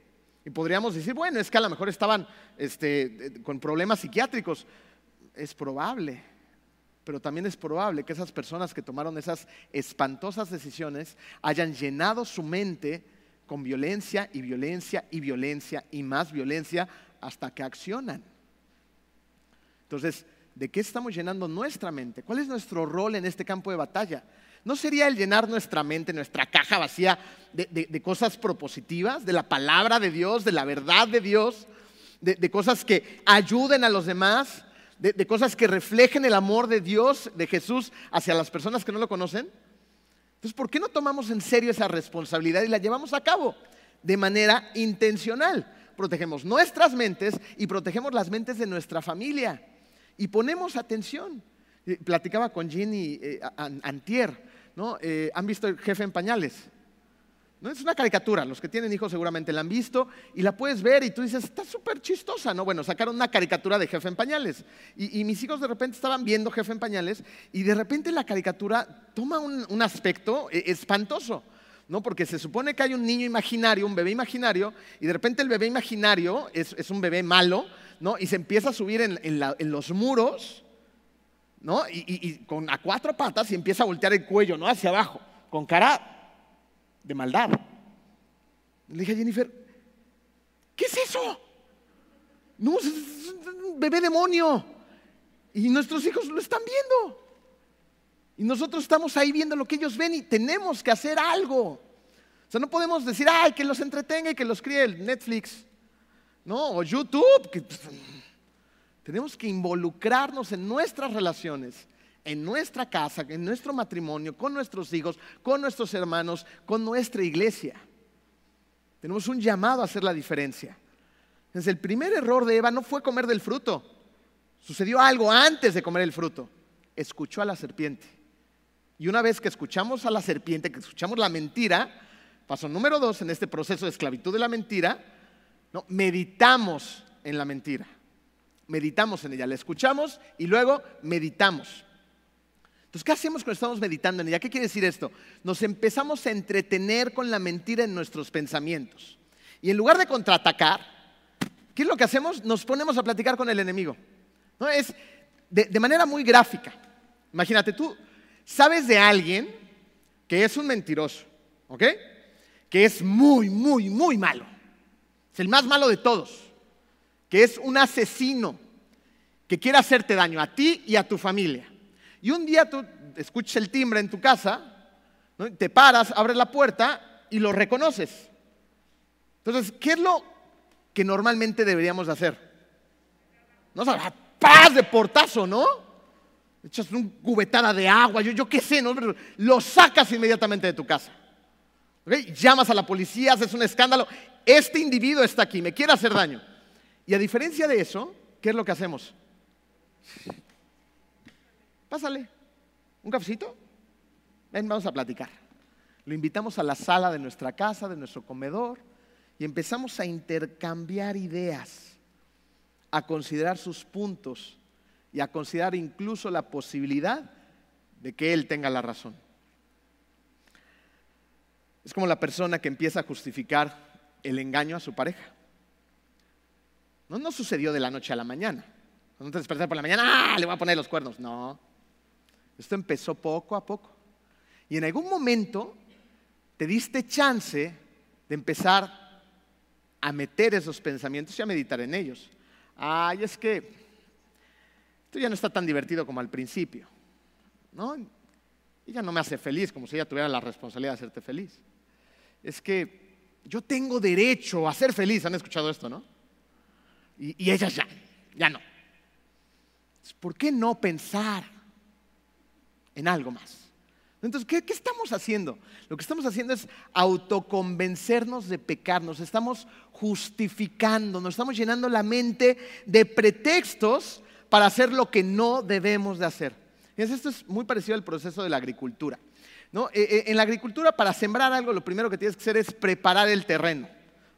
[0.45, 4.67] Y podríamos decir, bueno, es que a lo mejor estaban este, con problemas psiquiátricos.
[5.35, 6.23] Es probable,
[7.03, 12.43] pero también es probable que esas personas que tomaron esas espantosas decisiones hayan llenado su
[12.43, 13.07] mente
[13.47, 16.87] con violencia y violencia y violencia y más violencia
[17.23, 18.23] hasta que accionan.
[19.85, 22.23] Entonces, ¿de qué estamos llenando nuestra mente?
[22.23, 24.25] ¿Cuál es nuestro rol en este campo de batalla?
[24.65, 27.19] ¿No sería el llenar nuestra mente, nuestra caja vacía
[27.53, 31.67] de, cosas propositivas, de la palabra de Dios, de la verdad de Dios,
[32.21, 34.65] de, cosas que ayuden a los demás,
[34.99, 38.99] de cosas que reflejen el amor de Dios, de Jesús, hacia las personas que no
[38.99, 39.51] lo conocen?
[40.37, 43.55] Entonces, ¿por qué no tomamos en serio esa responsabilidad y la llevamos a cabo
[44.03, 45.71] de manera intencional?
[45.95, 49.63] protegemos nuestras mentes y protegemos las mentes de nuestra familia.
[50.17, 51.43] Y ponemos atención.
[52.05, 53.41] Platicaba con Ginny eh,
[53.83, 54.43] Antier,
[54.75, 54.97] ¿no?
[55.01, 56.55] Eh, ¿Han visto el jefe en pañales?
[57.61, 57.71] ¿No?
[57.71, 61.03] Es una caricatura, los que tienen hijos seguramente la han visto y la puedes ver
[61.05, 62.65] y tú dices, está súper chistosa, ¿no?
[62.65, 64.65] Bueno, sacaron una caricatura de jefe en pañales
[64.97, 67.23] y, mis hijos de repente estaban viendo jefe en pañales
[67.53, 71.43] y de repente la caricatura toma un aspecto eh, espantoso.
[71.89, 72.03] ¿no?
[72.03, 75.49] Porque se supone que hay un niño imaginario, un bebé imaginario, y de repente el
[75.49, 77.67] bebé imaginario es, un bebé malo,
[78.05, 78.17] ¿no?
[78.19, 80.63] Y se empieza a subir en, los muros,
[81.63, 81.85] ¿no?
[81.89, 84.69] Y, con a cuatro patas y empieza a voltear el cuello, ¿no?
[84.69, 86.35] Hacia abajo, con cara
[87.03, 87.49] de maldad.
[88.89, 89.51] Le dije a Jennifer,
[90.77, 91.41] ¿qué es eso?
[92.59, 92.85] No, es
[93.73, 94.63] un bebé demonio.
[95.55, 97.19] Y nuestros hijos lo están viendo.
[98.37, 101.81] Y nosotros estamos ahí viendo lo que ellos ven y tenemos que hacer algo.
[102.49, 105.65] O sea, no podemos decir, ay, que los entretenga y que los críe el Netflix,
[106.45, 106.71] ¿no?
[106.71, 107.51] O YouTube.
[107.51, 107.81] Pues,
[109.03, 111.87] tenemos que involucrarnos en nuestras relaciones,
[112.25, 117.75] en nuestra casa, en nuestro matrimonio, con nuestros hijos, con nuestros hermanos, con nuestra iglesia.
[119.01, 120.77] Tenemos un llamado a hacer la diferencia.
[121.49, 123.85] Entonces, el primer error de Eva no fue comer del fruto.
[124.59, 126.49] Sucedió algo antes de comer el fruto.
[126.97, 128.07] Escuchó a la serpiente.
[128.99, 131.91] Y una vez que escuchamos a la serpiente, que escuchamos la mentira,
[132.47, 135.14] paso número dos en este proceso de esclavitud de la mentira,
[135.75, 135.85] ¿no?
[135.89, 137.87] meditamos en la mentira.
[138.69, 141.85] Meditamos en ella, la escuchamos y luego meditamos.
[142.87, 144.39] Entonces, ¿qué hacemos cuando estamos meditando en ella?
[144.39, 145.11] ¿Qué quiere decir esto?
[145.43, 149.19] Nos empezamos a entretener con la mentira en nuestros pensamientos.
[149.61, 150.81] Y en lugar de contraatacar,
[151.75, 152.45] ¿qué es lo que hacemos?
[152.45, 153.97] Nos ponemos a platicar con el enemigo.
[154.73, 154.95] Es
[155.51, 156.73] de, de manera muy gráfica.
[157.33, 157.97] Imagínate, tú,
[158.45, 159.49] sabes de alguien
[160.29, 161.25] que es un mentiroso,
[161.67, 161.83] ¿ok?
[162.71, 164.54] Que es muy, muy, muy malo.
[165.35, 166.45] Es el más malo de todos.
[167.29, 168.59] Que es un asesino
[169.47, 171.69] que quiere hacerte daño a ti y a tu familia.
[172.23, 172.83] Y un día tú
[173.17, 174.63] escuchas el timbre en tu casa,
[175.59, 178.31] te paras, abres la puerta y lo reconoces.
[179.45, 180.25] Entonces, ¿qué es lo
[180.95, 182.39] que normalmente deberíamos hacer?
[183.75, 184.03] No sabes,
[184.39, 185.67] paz de portazo, ¿no?
[186.65, 188.95] echas una cubetada de agua, yo, yo qué sé, ¿no?
[189.37, 191.13] lo sacas inmediatamente de tu casa.
[192.35, 194.07] Llamas a la policía, haces un escándalo.
[194.45, 196.41] Este individuo está aquí, me quiere hacer daño.
[197.07, 199.15] Y a diferencia de eso, ¿qué es lo que hacemos?
[201.89, 202.29] Pásale,
[203.03, 203.57] un cafecito.
[204.51, 205.29] Ven, vamos a platicar.
[206.05, 208.79] Lo invitamos a la sala de nuestra casa, de nuestro comedor,
[209.39, 211.97] y empezamos a intercambiar ideas,
[212.91, 214.59] a considerar sus puntos
[215.13, 217.31] y a considerar incluso la posibilidad
[218.01, 219.17] de que él tenga la razón.
[221.85, 223.84] Es como la persona que empieza a justificar
[224.25, 225.33] el engaño a su pareja.
[227.09, 228.65] No, no sucedió de la noche a la mañana.
[229.21, 230.03] No te despertaste por la mañana,
[230.35, 230.39] ¡ah!
[230.39, 231.21] Le voy a poner los cuernos.
[231.21, 231.59] No.
[232.59, 233.95] Esto empezó poco a poco.
[234.69, 235.77] Y en algún momento
[236.57, 237.75] te diste chance
[238.29, 239.23] de empezar
[240.01, 242.29] a meter esos pensamientos y a meditar en ellos.
[242.77, 243.57] Ay, es que
[245.07, 246.89] esto ya no está tan divertido como al principio,
[247.73, 247.97] ¿no?
[248.87, 251.59] Ella no me hace feliz como si ella tuviera la responsabilidad de hacerte feliz.
[252.43, 253.04] Es que
[253.45, 256.03] yo tengo derecho a ser feliz, ¿han escuchado esto, no?
[257.19, 257.87] Y, ellas ya,
[258.35, 258.59] ya no.
[260.21, 261.45] ¿Por qué no pensar
[262.95, 263.65] en algo más?
[264.23, 265.59] Entonces, ¿qué, estamos haciendo?
[265.89, 272.03] Lo que estamos haciendo es autoconvencernos de pecar, nos estamos justificando, nos estamos llenando la
[272.03, 276.55] mente de pretextos para hacer lo que no debemos de hacer.
[276.97, 279.19] Esto es muy parecido al proceso de la agricultura.
[279.75, 282.73] Eh, eh, en la agricultura, para sembrar algo, lo primero que tienes que hacer es
[282.73, 283.89] preparar el terreno.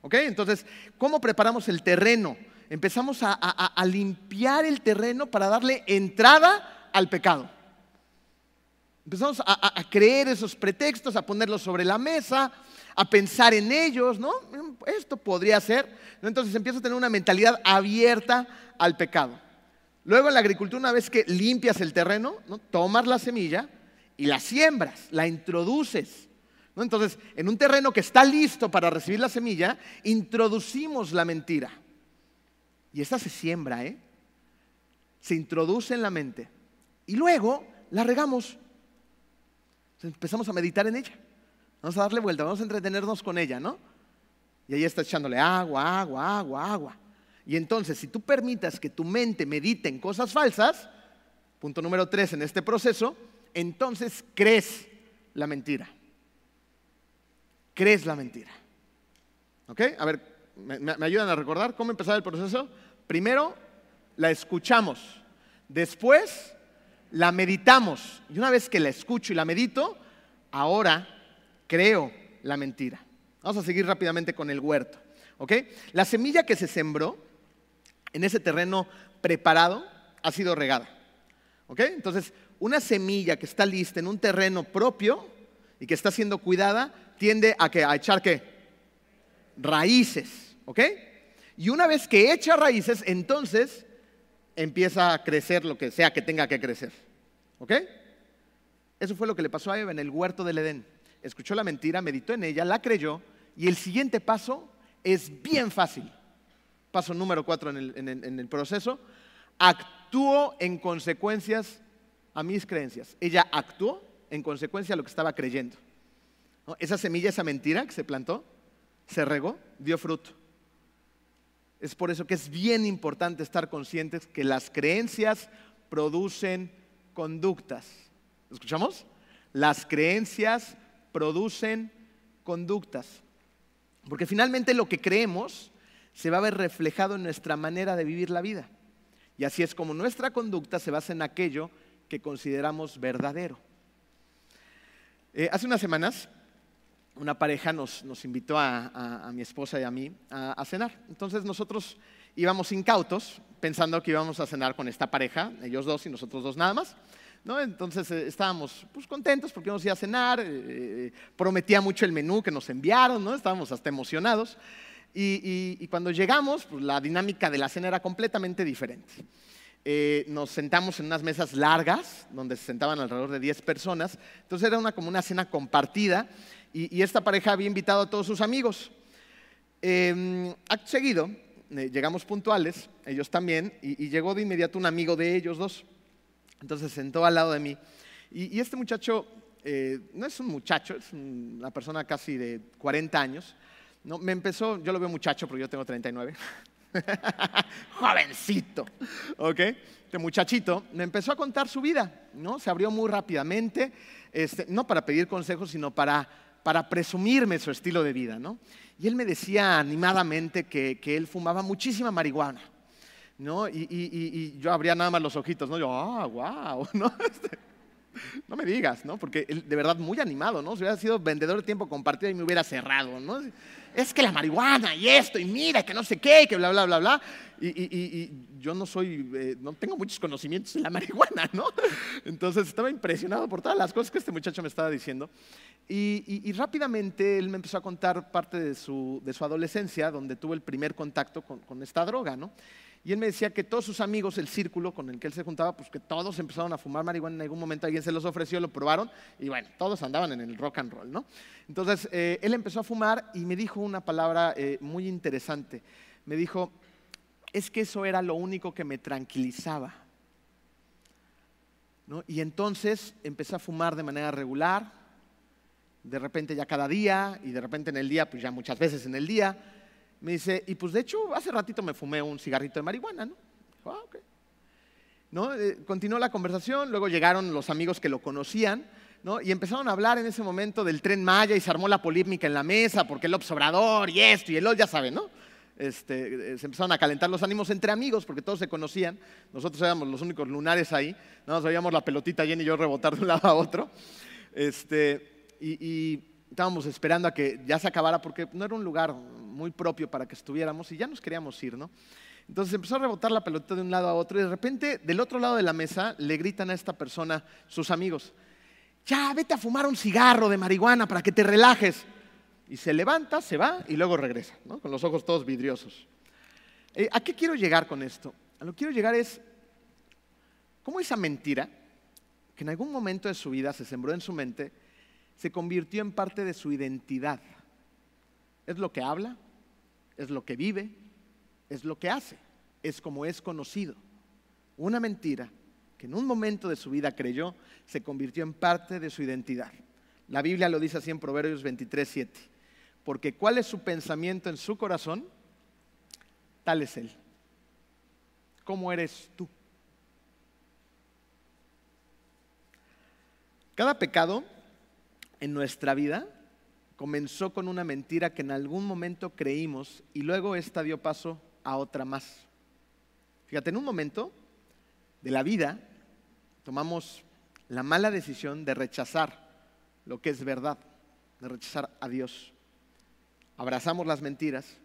[0.02, 0.14] ¿ok?
[0.14, 0.64] Entonces,
[0.98, 2.36] ¿cómo preparamos el terreno?
[2.68, 7.48] Empezamos a limpiar el terreno para darle entrada al pecado.
[9.06, 12.50] Empezamos a, creer esos pretextos, a ponerlos sobre la mesa,
[12.96, 14.32] a pensar en ellos, ¿no?
[14.84, 15.88] Esto podría ser.
[16.20, 19.38] Entonces empiezas a tener una mentalidad abierta al pecado.
[20.02, 22.58] Luego en la agricultura, una vez que limpias el terreno, ¿no?
[22.58, 23.68] tomas la semilla
[24.16, 26.28] y la siembras, la introduces.
[26.74, 26.82] ¿no?
[26.82, 31.70] Entonces, en un terreno que está listo para recibir la semilla, introducimos la mentira.
[32.92, 33.98] Y esta se siembra, ¿eh?
[35.20, 36.48] Se introduce en la mente.
[37.06, 38.58] Y luego la regamos
[40.02, 41.12] empezamos a meditar en ella.
[41.82, 43.78] Vamos a darle vuelta, vamos a entretenernos con ella, ¿no?
[44.68, 46.96] Y ahí está echándole agua, agua, agua, agua.
[47.46, 50.88] Y entonces, si tú permitas que tu mente medite en cosas falsas,
[51.60, 53.16] punto número tres en este proceso,
[53.56, 54.86] entonces crees
[55.32, 55.88] la mentira.
[57.72, 58.50] Crees la mentira.
[59.66, 59.80] ¿Ok?
[59.98, 60.20] A ver,
[60.56, 62.68] ¿me, ayudan a recordar cómo empezar el proceso?
[63.06, 63.54] Primero,
[64.16, 65.22] la escuchamos.
[65.68, 66.54] Después,
[67.10, 68.22] la meditamos.
[68.28, 69.96] Y una vez que la escucho y la medito,
[70.50, 71.08] ahora
[71.66, 73.02] creo la mentira.
[73.42, 74.98] Vamos a seguir rápidamente con el huerto.
[75.38, 75.52] ¿ok?
[75.92, 77.16] La semilla que se sembró
[78.12, 78.86] en ese terreno
[79.22, 79.82] preparado
[80.22, 80.90] ha sido regada.
[81.68, 81.80] ¿ok?
[81.80, 85.26] Entonces, una semilla que está lista en un terreno propio
[85.78, 88.42] y que está siendo cuidada tiende a, a echar qué?
[89.56, 90.46] Raíces.
[90.66, 90.80] ¿ok?
[91.56, 93.86] Y una vez que echa raíces, entonces
[94.54, 96.92] empieza a crecer lo que sea que tenga que crecer.
[97.58, 97.72] ¿Ok?
[99.00, 100.86] Eso fue lo que le pasó a Eva en el huerto del Edén.
[101.22, 103.22] Escuchó la mentira, meditó en ella, la creyó
[103.56, 104.68] y el siguiente paso
[105.02, 106.10] es bien fácil.
[106.90, 108.98] Paso número cuatro en el, proceso.
[109.58, 111.80] Actuó en consecuencias
[112.36, 113.16] a mis creencias.
[113.18, 115.76] Ella actuó en consecuencia a lo que estaba creyendo.
[116.78, 118.44] Esa semilla, esa mentira que se plantó,
[119.06, 120.30] se regó, dio fruto.
[121.80, 125.48] Es por eso que es bien importante estar conscientes que las creencias
[125.88, 126.70] producen
[127.14, 127.86] conductas.
[128.50, 129.06] ¿Escuchamos?
[129.54, 130.76] Las creencias
[131.12, 131.90] producen
[132.44, 133.06] conductas.
[134.10, 135.72] Porque finalmente lo que creemos
[136.12, 138.68] se va a ver reflejado en nuestra manera de vivir la vida.
[139.38, 141.70] Y así es como nuestra conducta se basa en aquello
[142.08, 143.58] que consideramos verdadero.
[145.34, 146.28] Eh, hace unas semanas
[147.16, 150.92] una pareja nos, invitó a, mi esposa y a mí a, cenar.
[151.08, 151.96] Entonces nosotros
[152.34, 156.56] íbamos incautos pensando que íbamos a cenar con esta pareja, ellos dos y nosotros dos
[156.56, 156.94] nada más.
[157.44, 157.60] ¿no?
[157.60, 162.04] Entonces eh, estábamos pues, contentos porque íbamos a ir a cenar, eh, eh, prometía mucho
[162.04, 163.34] el menú que nos enviaron, ¿no?
[163.34, 164.58] estábamos hasta emocionados.
[165.18, 169.14] Y, cuando llegamos, pues, la dinámica de la cena era completamente diferente.
[170.28, 174.18] Nos sentamos en unas mesas largas, donde se sentaban alrededor de 10 personas.
[174.42, 176.28] Entonces era una, como una cena compartida
[176.78, 178.90] y, esta pareja había invitado a todos sus amigos.
[179.80, 181.30] Em, acto seguido,
[181.70, 185.86] eh, llegamos puntuales, ellos también, y, llegó de inmediato un amigo de ellos dos.
[186.60, 187.78] Entonces se sentó al lado de mí.
[188.30, 189.26] Y, este muchacho,
[189.64, 193.56] eh, no es un muchacho, es una persona casi de 40 años.
[194.04, 196.34] No, me empezó, yo lo veo muchacho, pero yo tengo 39.
[197.98, 198.86] Jovencito,
[199.38, 199.60] ¿ok?
[199.60, 202.58] Este muchachito me empezó a contar su vida, ¿no?
[202.58, 203.92] Se abrió muy rápidamente,
[204.32, 206.28] este, no para pedir consejos, sino para
[206.66, 208.58] para presumirme su estilo de vida, ¿no?
[208.98, 212.60] Y él me decía animadamente que, él fumaba muchísima marihuana,
[213.38, 213.68] ¿no?
[213.68, 215.78] Y, yo abría nada más los ojitos, ¿no?
[215.78, 217.12] Yo, ah, wow, ¿no?
[218.48, 219.16] No me digas, ¿no?
[219.16, 220.76] Porque de verdad muy animado, ¿no?
[220.76, 223.40] Si hubiera sido vendedor de tiempo compartido y me hubiera cerrado, ¿no?
[223.94, 226.84] Es que la marihuana y esto, y mira, que no sé qué, que bla, bla,
[226.84, 227.22] bla, bla.
[227.60, 231.64] Y, yo no soy, eh, no tengo muchos conocimientos en la marihuana, ¿no?
[232.24, 235.30] Entonces estaba impresionado por todas las cosas que este muchacho me estaba diciendo.
[235.88, 240.94] Y, rápidamente él me empezó a contar parte de su, adolescencia, donde tuvo el primer
[240.94, 242.52] contacto con, esta droga, ¿no?
[243.06, 245.44] Y él me decía que todos sus amigos, el círculo con el que él se
[245.44, 248.58] juntaba, pues que todos empezaron a fumar marihuana en algún momento, alguien se los ofreció,
[248.58, 251.24] lo probaron y bueno, todos andaban en el rock and roll, ¿no?
[251.68, 255.84] Entonces, eh, él empezó a fumar y me dijo una palabra eh, muy interesante.
[256.24, 256.72] Me dijo,
[257.52, 259.94] es que eso era lo único que me tranquilizaba.
[262.08, 262.24] ¿No?
[262.26, 264.90] Y entonces empecé a fumar de manera regular,
[266.02, 269.06] de repente ya cada día y de repente en el día, pues ya muchas veces
[269.06, 269.56] en el día
[270.20, 273.34] me dice, y pues de hecho hace ratito me fumé un cigarrito de marihuana, ¿no?
[273.84, 274.16] ah, ok.
[275.30, 275.54] ¿No?
[275.54, 278.86] Eh, continuó la conversación, luego llegaron los amigos que lo conocían,
[279.22, 279.40] ¿no?
[279.40, 282.46] Y empezaron a hablar en ese momento del tren Maya y se armó la polémica
[282.46, 285.28] en la mesa porque el observador y esto y el otro, ya saben, ¿no?
[285.76, 289.18] Este, eh, se empezaron a calentar los ánimos entre amigos porque todos se conocían.
[289.52, 291.14] Nosotros éramos los únicos lunares ahí.
[291.46, 293.90] Nos veíamos la pelotita Jenny y yo rebotar de un lado a otro.
[294.54, 299.70] Este, y estábamos esperando a que ya se acabara porque no era un lugar muy
[299.70, 301.90] propio para que estuviéramos y ya nos queríamos ir, ¿no?
[302.48, 305.18] Entonces empezó a rebotar la pelota de un lado a otro y de repente del
[305.20, 308.32] otro lado de la mesa le gritan a esta persona, sus amigos,
[309.04, 312.04] ya vete a fumar un cigarro de marihuana para que te relajes.
[312.68, 314.78] Y se levanta, se va y luego regresa, ¿no?
[314.80, 316.06] con los ojos todos vidriosos.
[316.94, 318.34] Eh, ¿A qué quiero llegar con esto?
[318.58, 319.40] A lo que quiero llegar es,
[320.82, 321.68] ¿cómo esa mentira,
[322.56, 324.72] que en algún momento de su vida se sembró en su mente,
[325.36, 327.40] se convirtió en parte de su identidad?
[328.66, 329.36] Es lo que habla,
[330.16, 330.90] es lo que vive,
[331.68, 332.36] es lo que hace,
[332.82, 333.94] es como es conocido.
[334.76, 335.50] Una mentira
[335.96, 337.54] que en un momento de su vida creyó
[337.86, 339.72] se convirtió en parte de su identidad.
[340.28, 342.40] La Biblia lo dice así en Proverbios 23, 7.
[343.04, 345.24] Porque cuál es su pensamiento en su corazón,
[346.64, 347.10] tal es él.
[348.64, 349.48] ¿Cómo eres tú?
[353.76, 354.42] Cada pecado
[355.40, 356.26] en nuestra vida
[356.96, 361.76] comenzó con una mentira que en algún momento creímos y luego esta dio paso a
[361.76, 362.46] otra más.
[363.46, 364.32] Fíjate, en un momento
[365.22, 365.78] de la vida
[366.64, 367.22] tomamos
[367.68, 369.46] la mala decisión de rechazar
[370.06, 370.78] lo que es verdad,
[371.40, 372.52] de rechazar a Dios.
[373.56, 374.76] Abrazamos las mentiras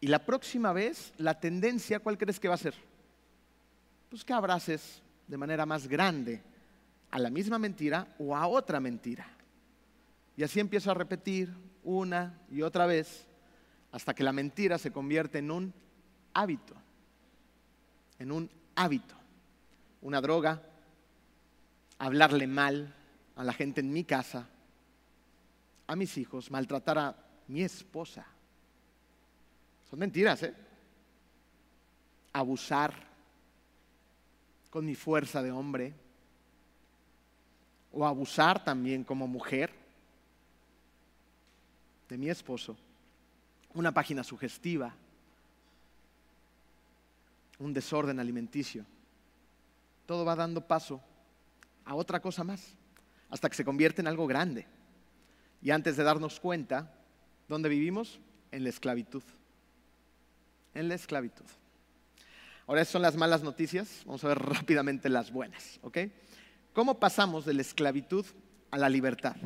[0.00, 2.74] y la próxima vez la tendencia, ¿cuál crees que va a ser?
[4.10, 6.42] Pues que abraces de manera más grande
[7.10, 9.35] a la misma mentira o a otra mentira.
[10.36, 13.26] Y así empiezo a repetir una y otra vez
[13.92, 15.72] hasta que la mentira se convierte en un
[16.34, 16.74] hábito,
[18.18, 19.14] en un hábito,
[20.02, 20.62] una droga,
[21.98, 22.94] hablarle mal
[23.36, 24.46] a la gente en mi casa,
[25.86, 27.16] a mis hijos, maltratar a
[27.48, 28.26] mi esposa.
[29.88, 30.54] Son mentiras, ¿eh?
[32.34, 32.92] Abusar
[34.68, 35.94] con mi fuerza de hombre
[37.92, 39.85] o abusar también como mujer
[42.08, 42.76] de mi esposo,
[43.74, 44.94] una página sugestiva,
[47.58, 48.84] un desorden alimenticio.
[50.06, 51.00] Todo va dando paso
[51.84, 52.74] a otra cosa más,
[53.30, 54.66] hasta que se convierte en algo grande.
[55.62, 56.92] Y antes de darnos cuenta,
[57.48, 58.20] ¿dónde vivimos?
[58.52, 59.22] En la esclavitud.
[60.74, 61.46] En la esclavitud.
[62.66, 64.02] Ahora, esas son las malas noticias.
[64.04, 65.78] Vamos a ver rápidamente las buenas.
[65.82, 65.98] ¿ok?
[66.72, 68.26] ¿Cómo pasamos de la esclavitud
[68.70, 69.36] a la libertad?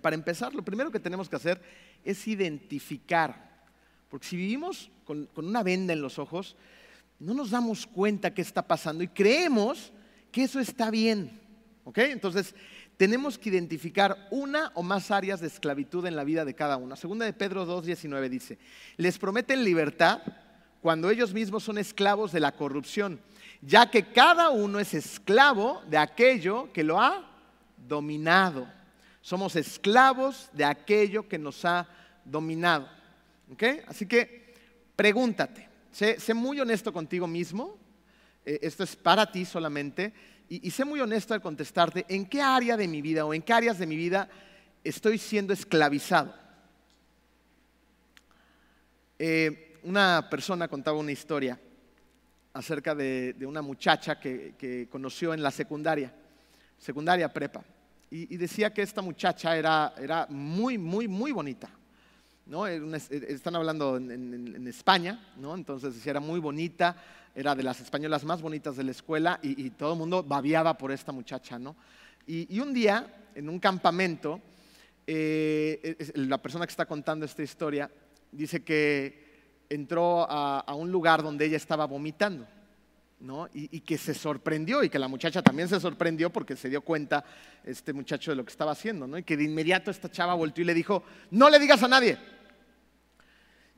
[0.00, 1.60] Para empezar, lo primero que tenemos que hacer
[2.04, 3.50] es identificar,
[4.08, 6.56] porque si vivimos con, una venda en los ojos,
[7.18, 9.92] no nos damos cuenta qué está pasando y creemos
[10.30, 11.40] que eso está bien.
[11.84, 11.98] ¿ok?
[11.98, 12.54] Entonces,
[12.96, 16.94] tenemos que identificar una o más áreas de esclavitud en la vida de cada uno.
[16.96, 18.58] Segunda de Pedro 2.19 dice,
[18.96, 20.20] les prometen libertad
[20.80, 23.20] cuando ellos mismos son esclavos de la corrupción,
[23.60, 27.24] ya que cada uno es esclavo de aquello que lo ha
[27.88, 28.66] dominado.
[29.22, 31.88] Somos esclavos de aquello que nos ha
[32.24, 32.88] dominado.
[33.86, 34.54] Así que
[34.96, 37.78] pregúntate, sé, muy honesto contigo mismo,
[38.44, 40.12] eh, esto es para ti solamente,
[40.48, 43.54] y, sé muy honesto al contestarte en qué área de mi vida o en qué
[43.54, 44.28] áreas de mi vida
[44.84, 46.34] estoy siendo esclavizado.
[49.18, 51.58] Eh, una persona contaba una historia
[52.52, 56.12] acerca de, una muchacha que, que, conoció en la secundaria,
[56.76, 57.64] secundaria prepa
[58.14, 61.70] y, decía que esta muchacha era, era muy, muy, muy bonita.
[62.44, 62.66] ¿no?
[62.66, 65.54] Están hablando en, España, ¿no?
[65.54, 66.94] entonces era muy bonita,
[67.34, 70.92] era de las españolas más bonitas de la escuela y, todo el mundo babiaba por
[70.92, 71.58] esta muchacha.
[71.58, 71.74] ¿no?
[72.26, 74.42] Y, un día, en un campamento,
[75.06, 77.90] eh, la persona que está contando esta historia
[78.30, 82.46] dice que entró a un lugar donde ella estaba vomitando.
[83.54, 87.24] Y, que se sorprendió y que la muchacha también se sorprendió porque se dio cuenta
[87.64, 89.16] este muchacho de lo que estaba haciendo, ¿no?
[89.16, 92.18] Y que de inmediato esta chava volvió y le dijo, no le digas a nadie.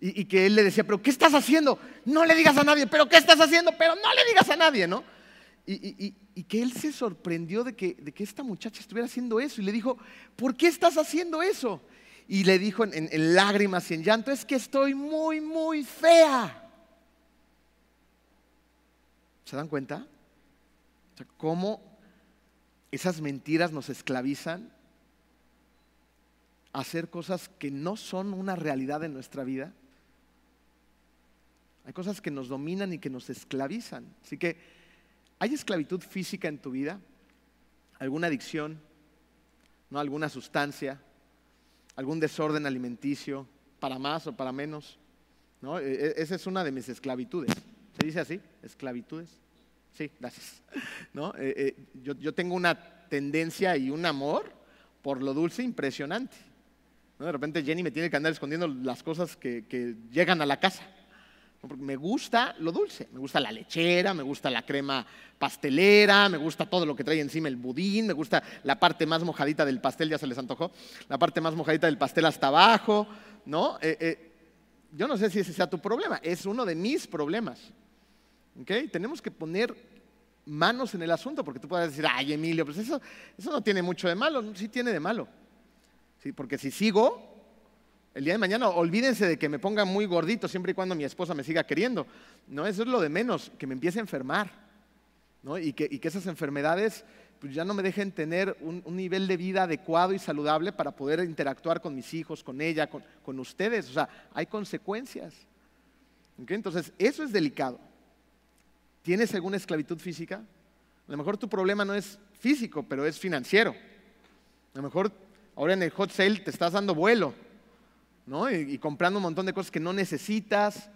[0.01, 1.79] Y, que él le decía, pero ¿qué estás haciendo?
[2.07, 3.73] No le digas a nadie, pero ¿qué estás haciendo?
[3.77, 5.05] Pero no le digas a nadie, ¿no?
[5.67, 6.13] Y,
[6.49, 9.73] que él se sorprendió de que, de que, esta muchacha estuviera haciendo eso y le
[9.73, 9.99] dijo,
[10.37, 11.83] ¿por qué estás haciendo eso?
[12.29, 16.64] Y le dijo en lágrimas y en llanto, es que estoy muy, muy fea.
[19.45, 20.07] ¿Se dan cuenta?
[21.15, 21.81] O sea, cómo
[22.91, 24.73] esas mentiras nos esclavizan
[26.73, 29.73] a hacer cosas que no son una realidad en nuestra vida.
[31.85, 34.07] Hay cosas que nos dominan y que nos esclavizan.
[34.23, 34.57] Así que,
[35.39, 37.01] ¿hay esclavitud física en tu vida?
[37.99, 38.81] ¿Alguna adicción?
[39.91, 39.99] ¿No?
[39.99, 41.01] ¿Alguna sustancia?
[41.97, 43.47] ¿Algún desorden alimenticio?
[43.81, 44.99] ¿Para más o para menos?
[45.61, 45.79] ¿No?
[45.79, 47.55] E, e, esa es una de mis esclavitudes.
[47.99, 48.41] ¿Se dice así?
[48.63, 49.29] ¿Esclavitudes?
[49.97, 50.63] Sí, gracias.
[51.13, 51.33] ¿No?
[51.39, 52.75] Eh, eh, yo, tengo una
[53.09, 54.53] tendencia y un amor
[55.03, 56.37] por lo dulce impresionante.
[57.19, 60.83] De repente Jenny me tiene que andar escondiendo las cosas que, llegan a la casa.
[61.79, 65.07] Me gusta lo dulce, me gusta la lechera, me gusta la crema
[65.39, 69.23] pastelera, me gusta todo lo que trae encima el budín, me gusta la parte más
[69.23, 70.73] mojadita del pastel, ya se les antojó,
[71.09, 73.07] la parte más mojadita del pastel hasta abajo,
[73.47, 73.79] ¿no?
[73.81, 74.33] Eh,
[74.93, 77.73] yo no sé si ese sea tu problema, es uno de mis problemas.
[78.93, 79.75] Tenemos que poner
[80.47, 83.01] manos en el asunto, porque tú puedes decir, ay Emilio, pues eso,
[83.37, 85.27] eso no tiene mucho de malo, sí tiene de malo.
[86.23, 86.33] ¿Sí?
[86.33, 87.35] Porque si sigo,
[88.15, 91.05] el día de mañana olvídense de que me ponga muy gordito siempre y cuando mi
[91.05, 92.07] esposa me siga queriendo.
[92.47, 94.51] No, eso es lo de menos, que me empiece a enfermar.
[95.43, 95.59] ¿no?
[95.59, 97.05] Y, que, esas enfermedades
[97.41, 101.21] pues ya no me dejen tener un, nivel de vida adecuado y saludable para poder
[101.21, 103.91] interactuar con mis hijos, con ella, con, ustedes.
[103.91, 105.35] O sea, hay consecuencias.
[106.39, 107.79] Entonces, eso es delicado.
[109.05, 110.37] ¿Tienes alguna esclavitud física?
[110.37, 113.73] A lo mejor tu problema no es físico, pero es financiero.
[114.73, 115.13] A lo mejor
[115.55, 117.35] ahora en el hot sale te estás dando vuelo,
[118.25, 118.51] ¿no?
[118.51, 120.89] Y, comprando un montón de cosas que no necesitas.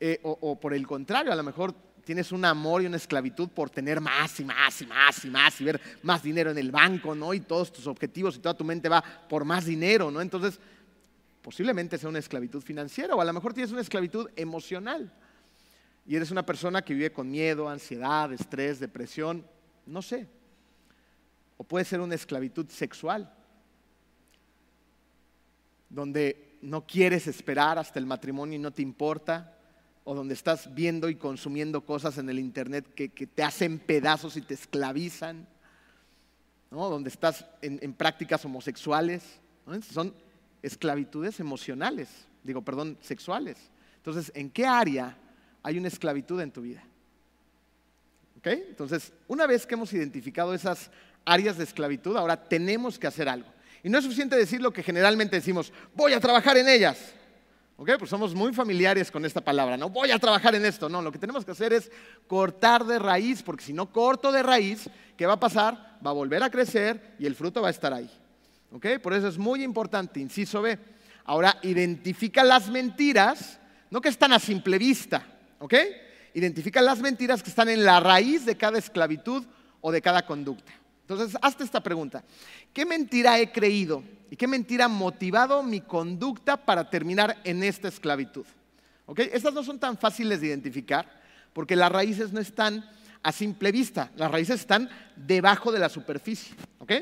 [0.00, 1.72] Eh, o, por el contrario, a lo mejor
[2.04, 5.60] tienes un amor y una esclavitud por tener más y más y más y más
[5.60, 7.32] y ver más dinero en el banco, ¿no?
[7.32, 10.20] Y todos tus objetivos y toda tu mente va por más dinero, ¿no?
[10.20, 10.58] Entonces,
[11.42, 15.12] posiblemente sea una esclavitud financiera o a lo mejor tienes una esclavitud emocional
[16.06, 19.44] y eres una persona que vive con miedo, ansiedad, estrés, depresión,
[19.86, 20.28] no sé.
[21.56, 23.32] O puede ser una esclavitud sexual,
[25.88, 29.58] donde no quieres esperar hasta el matrimonio y no te importa,
[30.04, 34.42] o donde estás viendo y consumiendo cosas en el Internet que, te hacen pedazos y
[34.42, 35.48] te esclavizan,
[36.70, 36.88] ¿no?
[36.88, 39.40] donde estás en, prácticas homosexuales,
[39.92, 40.14] son
[40.62, 42.08] esclavitudes emocionales,
[42.44, 43.56] digo, perdón, sexuales.
[43.96, 45.16] Entonces, ¿en qué área
[45.66, 46.80] hay una esclavitud en tu vida.
[48.38, 48.46] ¿Ok?
[48.46, 50.92] Entonces, una vez que hemos identificado esas
[51.24, 53.48] áreas de esclavitud, ahora tenemos que hacer algo.
[53.82, 57.12] Y no es suficiente decir lo que generalmente decimos, voy a trabajar en ellas.
[57.78, 57.90] ¿Ok?
[57.98, 59.90] Pues somos muy familiares con esta palabra, ¿no?
[59.90, 60.88] Voy a trabajar en esto.
[60.88, 61.90] No, lo que tenemos que hacer es
[62.28, 65.98] cortar de raíz, porque si no corto de raíz, ¿qué va a pasar?
[66.06, 68.08] Va a volver a crecer y el fruto va a estar ahí.
[68.70, 68.86] ¿Ok?
[69.02, 70.78] Por eso es muy importante, inciso B.
[71.24, 73.58] Ahora, identifica las mentiras,
[73.90, 75.26] no que están a simple vista,
[75.58, 75.74] ¿Ok?
[76.34, 79.44] Identifica las mentiras que están en la raíz de cada esclavitud
[79.80, 80.72] o de cada conducta.
[81.02, 82.24] Entonces, hazte esta pregunta.
[82.72, 87.88] ¿Qué mentira he creído y qué mentira ha motivado mi conducta para terminar en esta
[87.88, 88.44] esclavitud?
[89.06, 89.20] ¿Ok?
[89.20, 92.84] Estas no son tan fáciles de identificar porque las raíces no están
[93.22, 96.54] a simple vista, las raíces están debajo de la superficie.
[96.78, 96.92] ¿Ok?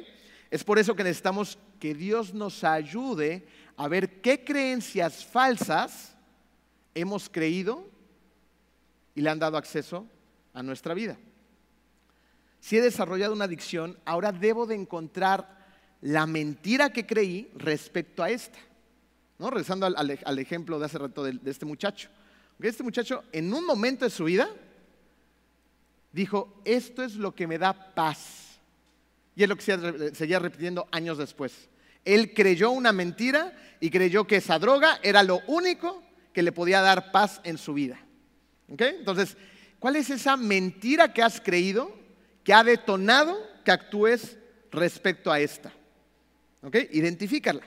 [0.50, 3.46] Es por eso que necesitamos que Dios nos ayude
[3.76, 6.14] a ver qué creencias falsas
[6.94, 7.88] hemos creído
[9.14, 10.06] y le han dado acceso
[10.52, 11.16] a nuestra vida.
[12.60, 15.66] Si he desarrollado una adicción, ahora debo de encontrar
[16.00, 18.58] la mentira que creí respecto a esta.
[19.38, 19.50] ¿No?
[19.50, 22.08] Regresando al, ejemplo de hace rato de, este muchacho.
[22.60, 24.48] Este muchacho en un momento de su vida
[26.12, 28.60] dijo, esto es lo que me da paz.
[29.36, 31.68] Y es lo que seguía repitiendo años después.
[32.04, 36.02] Él creyó una mentira y creyó que esa droga era lo único
[36.32, 37.98] que le podía dar paz en su vida.
[38.68, 39.36] Entonces,
[39.78, 41.94] ¿cuál es esa mentira que has creído
[42.42, 44.36] que ha detonado que actúes
[44.70, 45.72] respecto a esta?
[46.62, 46.76] ¿Ok?
[46.92, 47.62] Identifícala.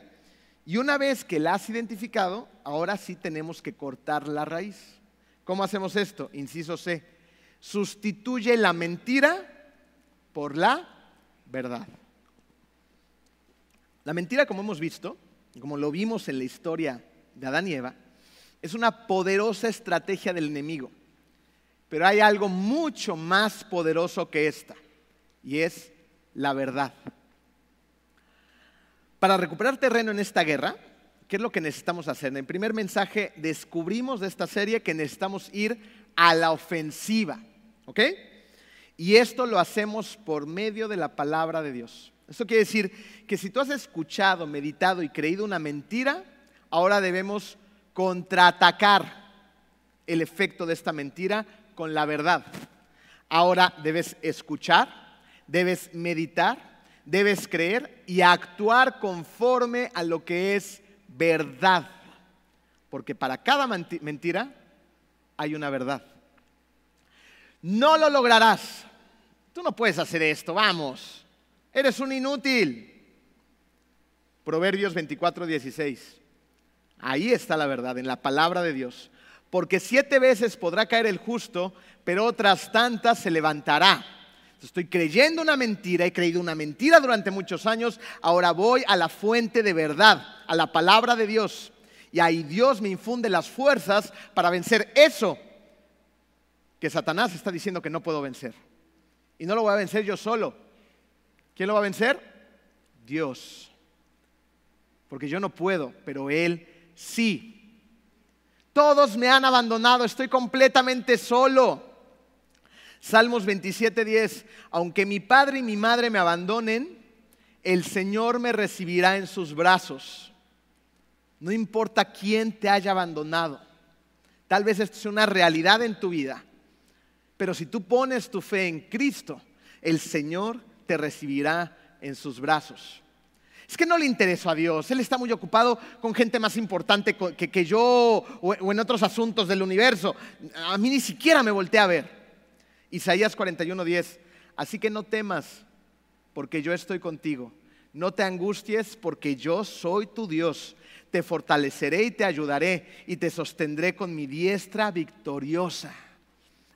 [0.65, 4.75] Y una vez que la has identificado, ahora sí tenemos que cortar la raíz.
[5.43, 6.29] ¿Cómo hacemos esto?
[6.33, 7.03] Inciso C.
[7.59, 9.73] Sustituye la mentira
[10.33, 10.87] por la
[11.45, 11.87] verdad.
[14.03, 15.17] La mentira, como hemos visto,
[15.59, 17.95] como lo vimos en la historia de Adán y Eva,
[18.61, 20.91] es una poderosa estrategia del enemigo.
[21.89, 24.75] Pero hay algo mucho más poderoso que esta,
[25.43, 25.91] y es
[26.33, 26.93] la verdad.
[29.19, 30.75] Para recuperar terreno en esta guerra,
[31.27, 32.29] ¿Qué es lo que necesitamos hacer?
[32.29, 35.77] En el primer mensaje descubrimos de esta serie que necesitamos ir
[36.15, 37.39] a la ofensiva.
[37.85, 37.99] ¿Ok?
[38.95, 42.13] Y esto lo hacemos por medio de la palabra de Dios.
[42.29, 46.23] Esto quiere decir que si tú has escuchado, meditado y creído una mentira,
[46.69, 47.57] ahora debemos
[47.97, 49.11] contraatacar
[50.05, 52.45] el efecto de esta mentira con la verdad.
[53.27, 55.17] Ahora debes escuchar,
[55.47, 61.89] debes meditar, debes creer y actuar conforme a lo que es verdad.
[62.91, 64.53] Porque para cada mentira
[65.35, 66.05] hay una verdad.
[67.63, 68.85] No lo lograrás.
[69.53, 71.25] Tú no puedes hacer esto, vamos.
[71.73, 72.93] Eres un inútil.
[74.43, 76.16] Proverbios 24, 16.
[76.99, 79.11] Ahí está la verdad, en la palabra de Dios.
[79.49, 81.73] Porque siete veces podrá caer el justo,
[82.03, 84.05] pero otras tantas se levantará.
[84.61, 89.07] Estoy creyendo una mentira, he creído una mentira durante muchos años, ahora voy a la
[89.07, 91.71] fuente de verdad, a la palabra de Dios.
[92.11, 95.37] Y ahí Dios me infunde las fuerzas para vencer eso
[96.79, 98.53] que Satanás está diciendo que no puedo vencer.
[99.37, 100.55] Y no lo voy a vencer yo solo.
[101.55, 102.19] ¿Quién lo va a vencer?
[103.05, 103.71] Dios.
[105.07, 106.67] Porque yo no puedo, pero Él
[106.97, 107.53] sí.
[108.73, 111.83] Todos me han abandonado, estoy completamente solo.
[112.99, 116.97] Salmos 27:10, aunque mi padre y mi madre me abandonen,
[117.63, 120.33] el Señor me recibirá en sus brazos.
[121.39, 123.61] No importa quién te haya abandonado.
[124.47, 126.43] Tal vez esto sea una realidad en tu vida.
[127.35, 129.39] Pero si tú pones tu fe en Cristo,
[129.81, 133.03] el Señor te recibirá en sus brazos.
[133.67, 137.15] Es que no le interesó a Dios, Él está muy ocupado con gente más importante
[137.15, 140.15] que, yo o, en otros asuntos del universo.
[140.55, 142.17] A mí ni siquiera me volteé a ver.
[142.89, 144.19] Isaías 41:10,
[144.55, 145.65] así que no temas,
[146.33, 147.51] porque yo estoy contigo.
[147.91, 150.75] No te angusties, porque yo soy tu Dios.
[151.11, 155.93] Te fortaleceré y te ayudaré y te sostendré con mi diestra victoriosa.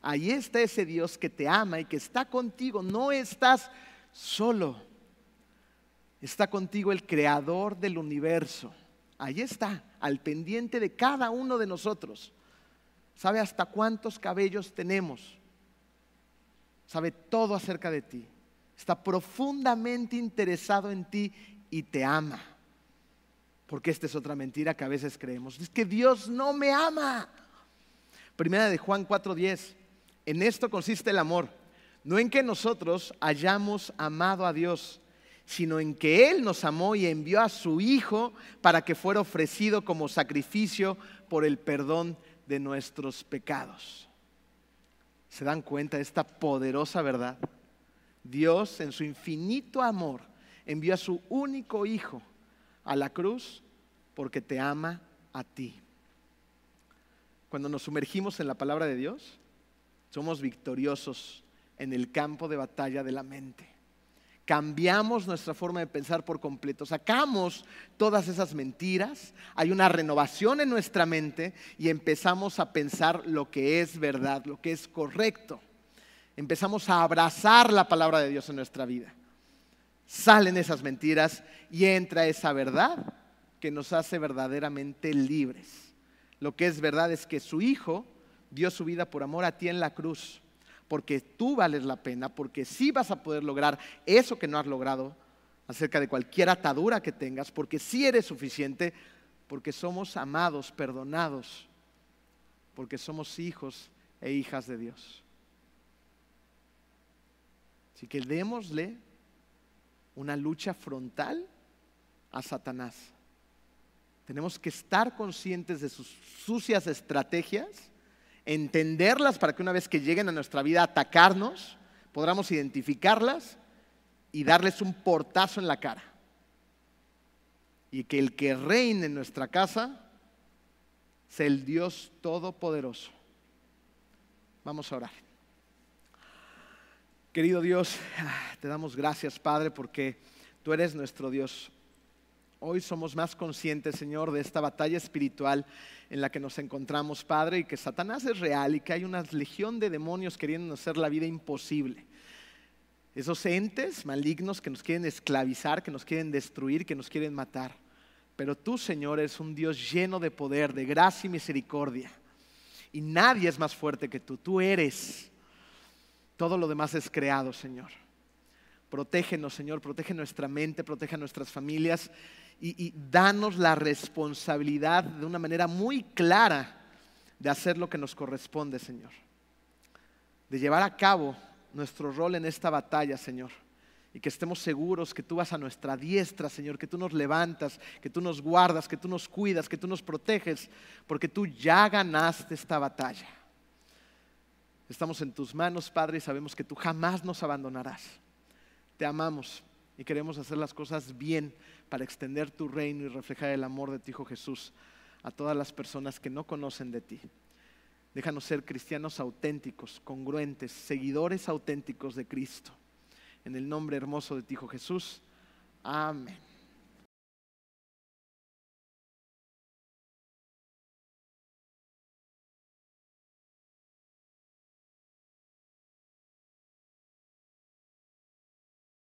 [0.01, 2.81] Ahí está ese Dios que te ama y que está contigo.
[2.81, 3.69] No estás
[4.11, 4.90] solo.
[6.21, 8.71] Está contigo el creador del universo.
[9.17, 12.31] Ahí está, al pendiente de cada uno de nosotros.
[13.15, 15.37] Sabe hasta cuántos cabellos tenemos.
[16.85, 18.27] Sabe todo acerca de ti.
[18.77, 21.31] Está profundamente interesado en ti
[21.69, 22.41] y te ama.
[23.67, 25.59] Porque esta es otra mentira que a veces creemos.
[25.59, 27.29] Es que Dios no me ama.
[28.35, 29.75] Primera de Juan 4:10.
[30.25, 31.47] En esto consiste el amor,
[32.03, 34.99] no en que nosotros hayamos amado a Dios,
[35.45, 39.83] sino en que Él nos amó y envió a su Hijo para que fuera ofrecido
[39.83, 40.97] como sacrificio
[41.29, 42.17] por el perdón
[42.47, 44.07] de nuestros pecados.
[45.29, 47.37] ¿Se dan cuenta de esta poderosa verdad?
[48.23, 50.21] Dios en su infinito amor
[50.65, 52.21] envió a su único Hijo
[52.83, 53.63] a la cruz
[54.13, 55.01] porque te ama
[55.33, 55.79] a ti.
[57.49, 59.39] Cuando nos sumergimos en la palabra de Dios,
[60.09, 61.43] somos victoriosos
[61.77, 63.70] en el campo de batalla de la mente.
[64.45, 67.63] Cambiamos nuestra forma de pensar por completo, sacamos
[67.95, 73.81] todas esas mentiras, hay una renovación en nuestra mente y empezamos a pensar lo que
[73.81, 75.61] es verdad, lo que es correcto.
[76.35, 79.13] Empezamos a abrazar la palabra de Dios en nuestra vida.
[80.07, 83.13] Salen esas mentiras y entra esa verdad
[83.59, 85.93] que nos hace verdaderamente libres.
[86.39, 88.05] Lo que es verdad es que su Hijo
[88.49, 90.41] dio su vida por amor a ti en la cruz,
[90.91, 94.65] porque tú vales la pena, porque sí vas a poder lograr eso que no has
[94.67, 95.15] logrado
[95.65, 98.93] acerca de cualquier atadura que tengas, porque sí eres suficiente,
[99.47, 101.65] porque somos amados, perdonados,
[102.75, 103.89] porque somos hijos
[104.19, 105.23] e hijas de Dios.
[107.95, 108.97] Así que démosle
[110.13, 111.47] una lucha frontal
[112.33, 112.97] a Satanás.
[114.25, 116.07] Tenemos que estar conscientes de sus
[116.43, 117.90] sucias estrategias
[118.45, 121.77] entenderlas para que una vez que lleguen a nuestra vida atacarnos,
[122.11, 123.57] podamos identificarlas
[124.31, 126.03] y darles un portazo en la cara.
[127.91, 130.01] Y que el que reine en nuestra casa
[131.27, 133.11] sea el Dios Todopoderoso.
[134.63, 135.11] Vamos a orar.
[137.33, 137.97] Querido Dios,
[138.59, 140.17] te damos gracias, Padre, porque
[140.63, 141.71] tú eres nuestro Dios.
[142.63, 145.65] Hoy somos más conscientes, Señor, de esta batalla espiritual
[146.11, 149.23] en la que nos encontramos, Padre, y que Satanás es real y que hay una
[149.31, 152.05] legión de demonios queriendo hacer la vida imposible.
[153.15, 157.75] Esos entes malignos que nos quieren esclavizar, que nos quieren destruir, que nos quieren matar.
[158.35, 162.11] Pero tú, Señor, eres un Dios lleno de poder, de gracia y misericordia.
[162.91, 164.37] Y nadie es más fuerte que tú.
[164.37, 165.31] Tú eres.
[166.37, 167.89] Todo lo demás es creado, Señor.
[168.91, 172.11] Protégenos, Señor, protege nuestra mente, protege nuestras familias
[172.61, 176.77] y, danos la responsabilidad de una manera muy clara
[177.39, 179.09] de hacer lo que nos corresponde, Señor.
[180.47, 181.35] De llevar a cabo
[181.73, 183.49] nuestro rol en esta batalla, Señor.
[184.13, 187.79] Y que estemos seguros que tú vas a nuestra diestra, Señor, que tú nos levantas,
[187.99, 190.69] que tú nos guardas, que tú nos cuidas, que tú nos proteges,
[191.07, 193.27] porque tú ya ganaste esta batalla.
[194.87, 198.03] Estamos en tus manos, Padre, y sabemos que tú jamás nos abandonarás.
[198.97, 199.63] Te amamos
[199.97, 201.55] y queremos hacer las cosas bien
[201.91, 204.71] para extender tu reino y reflejar el amor de tu Hijo Jesús
[205.23, 207.19] a todas las personas que no conocen de ti.
[208.13, 212.71] Déjanos ser cristianos auténticos, congruentes, seguidores auténticos de Cristo.
[213.43, 215.21] En el nombre hermoso de tu Hijo Jesús.
[215.83, 216.50] Amén.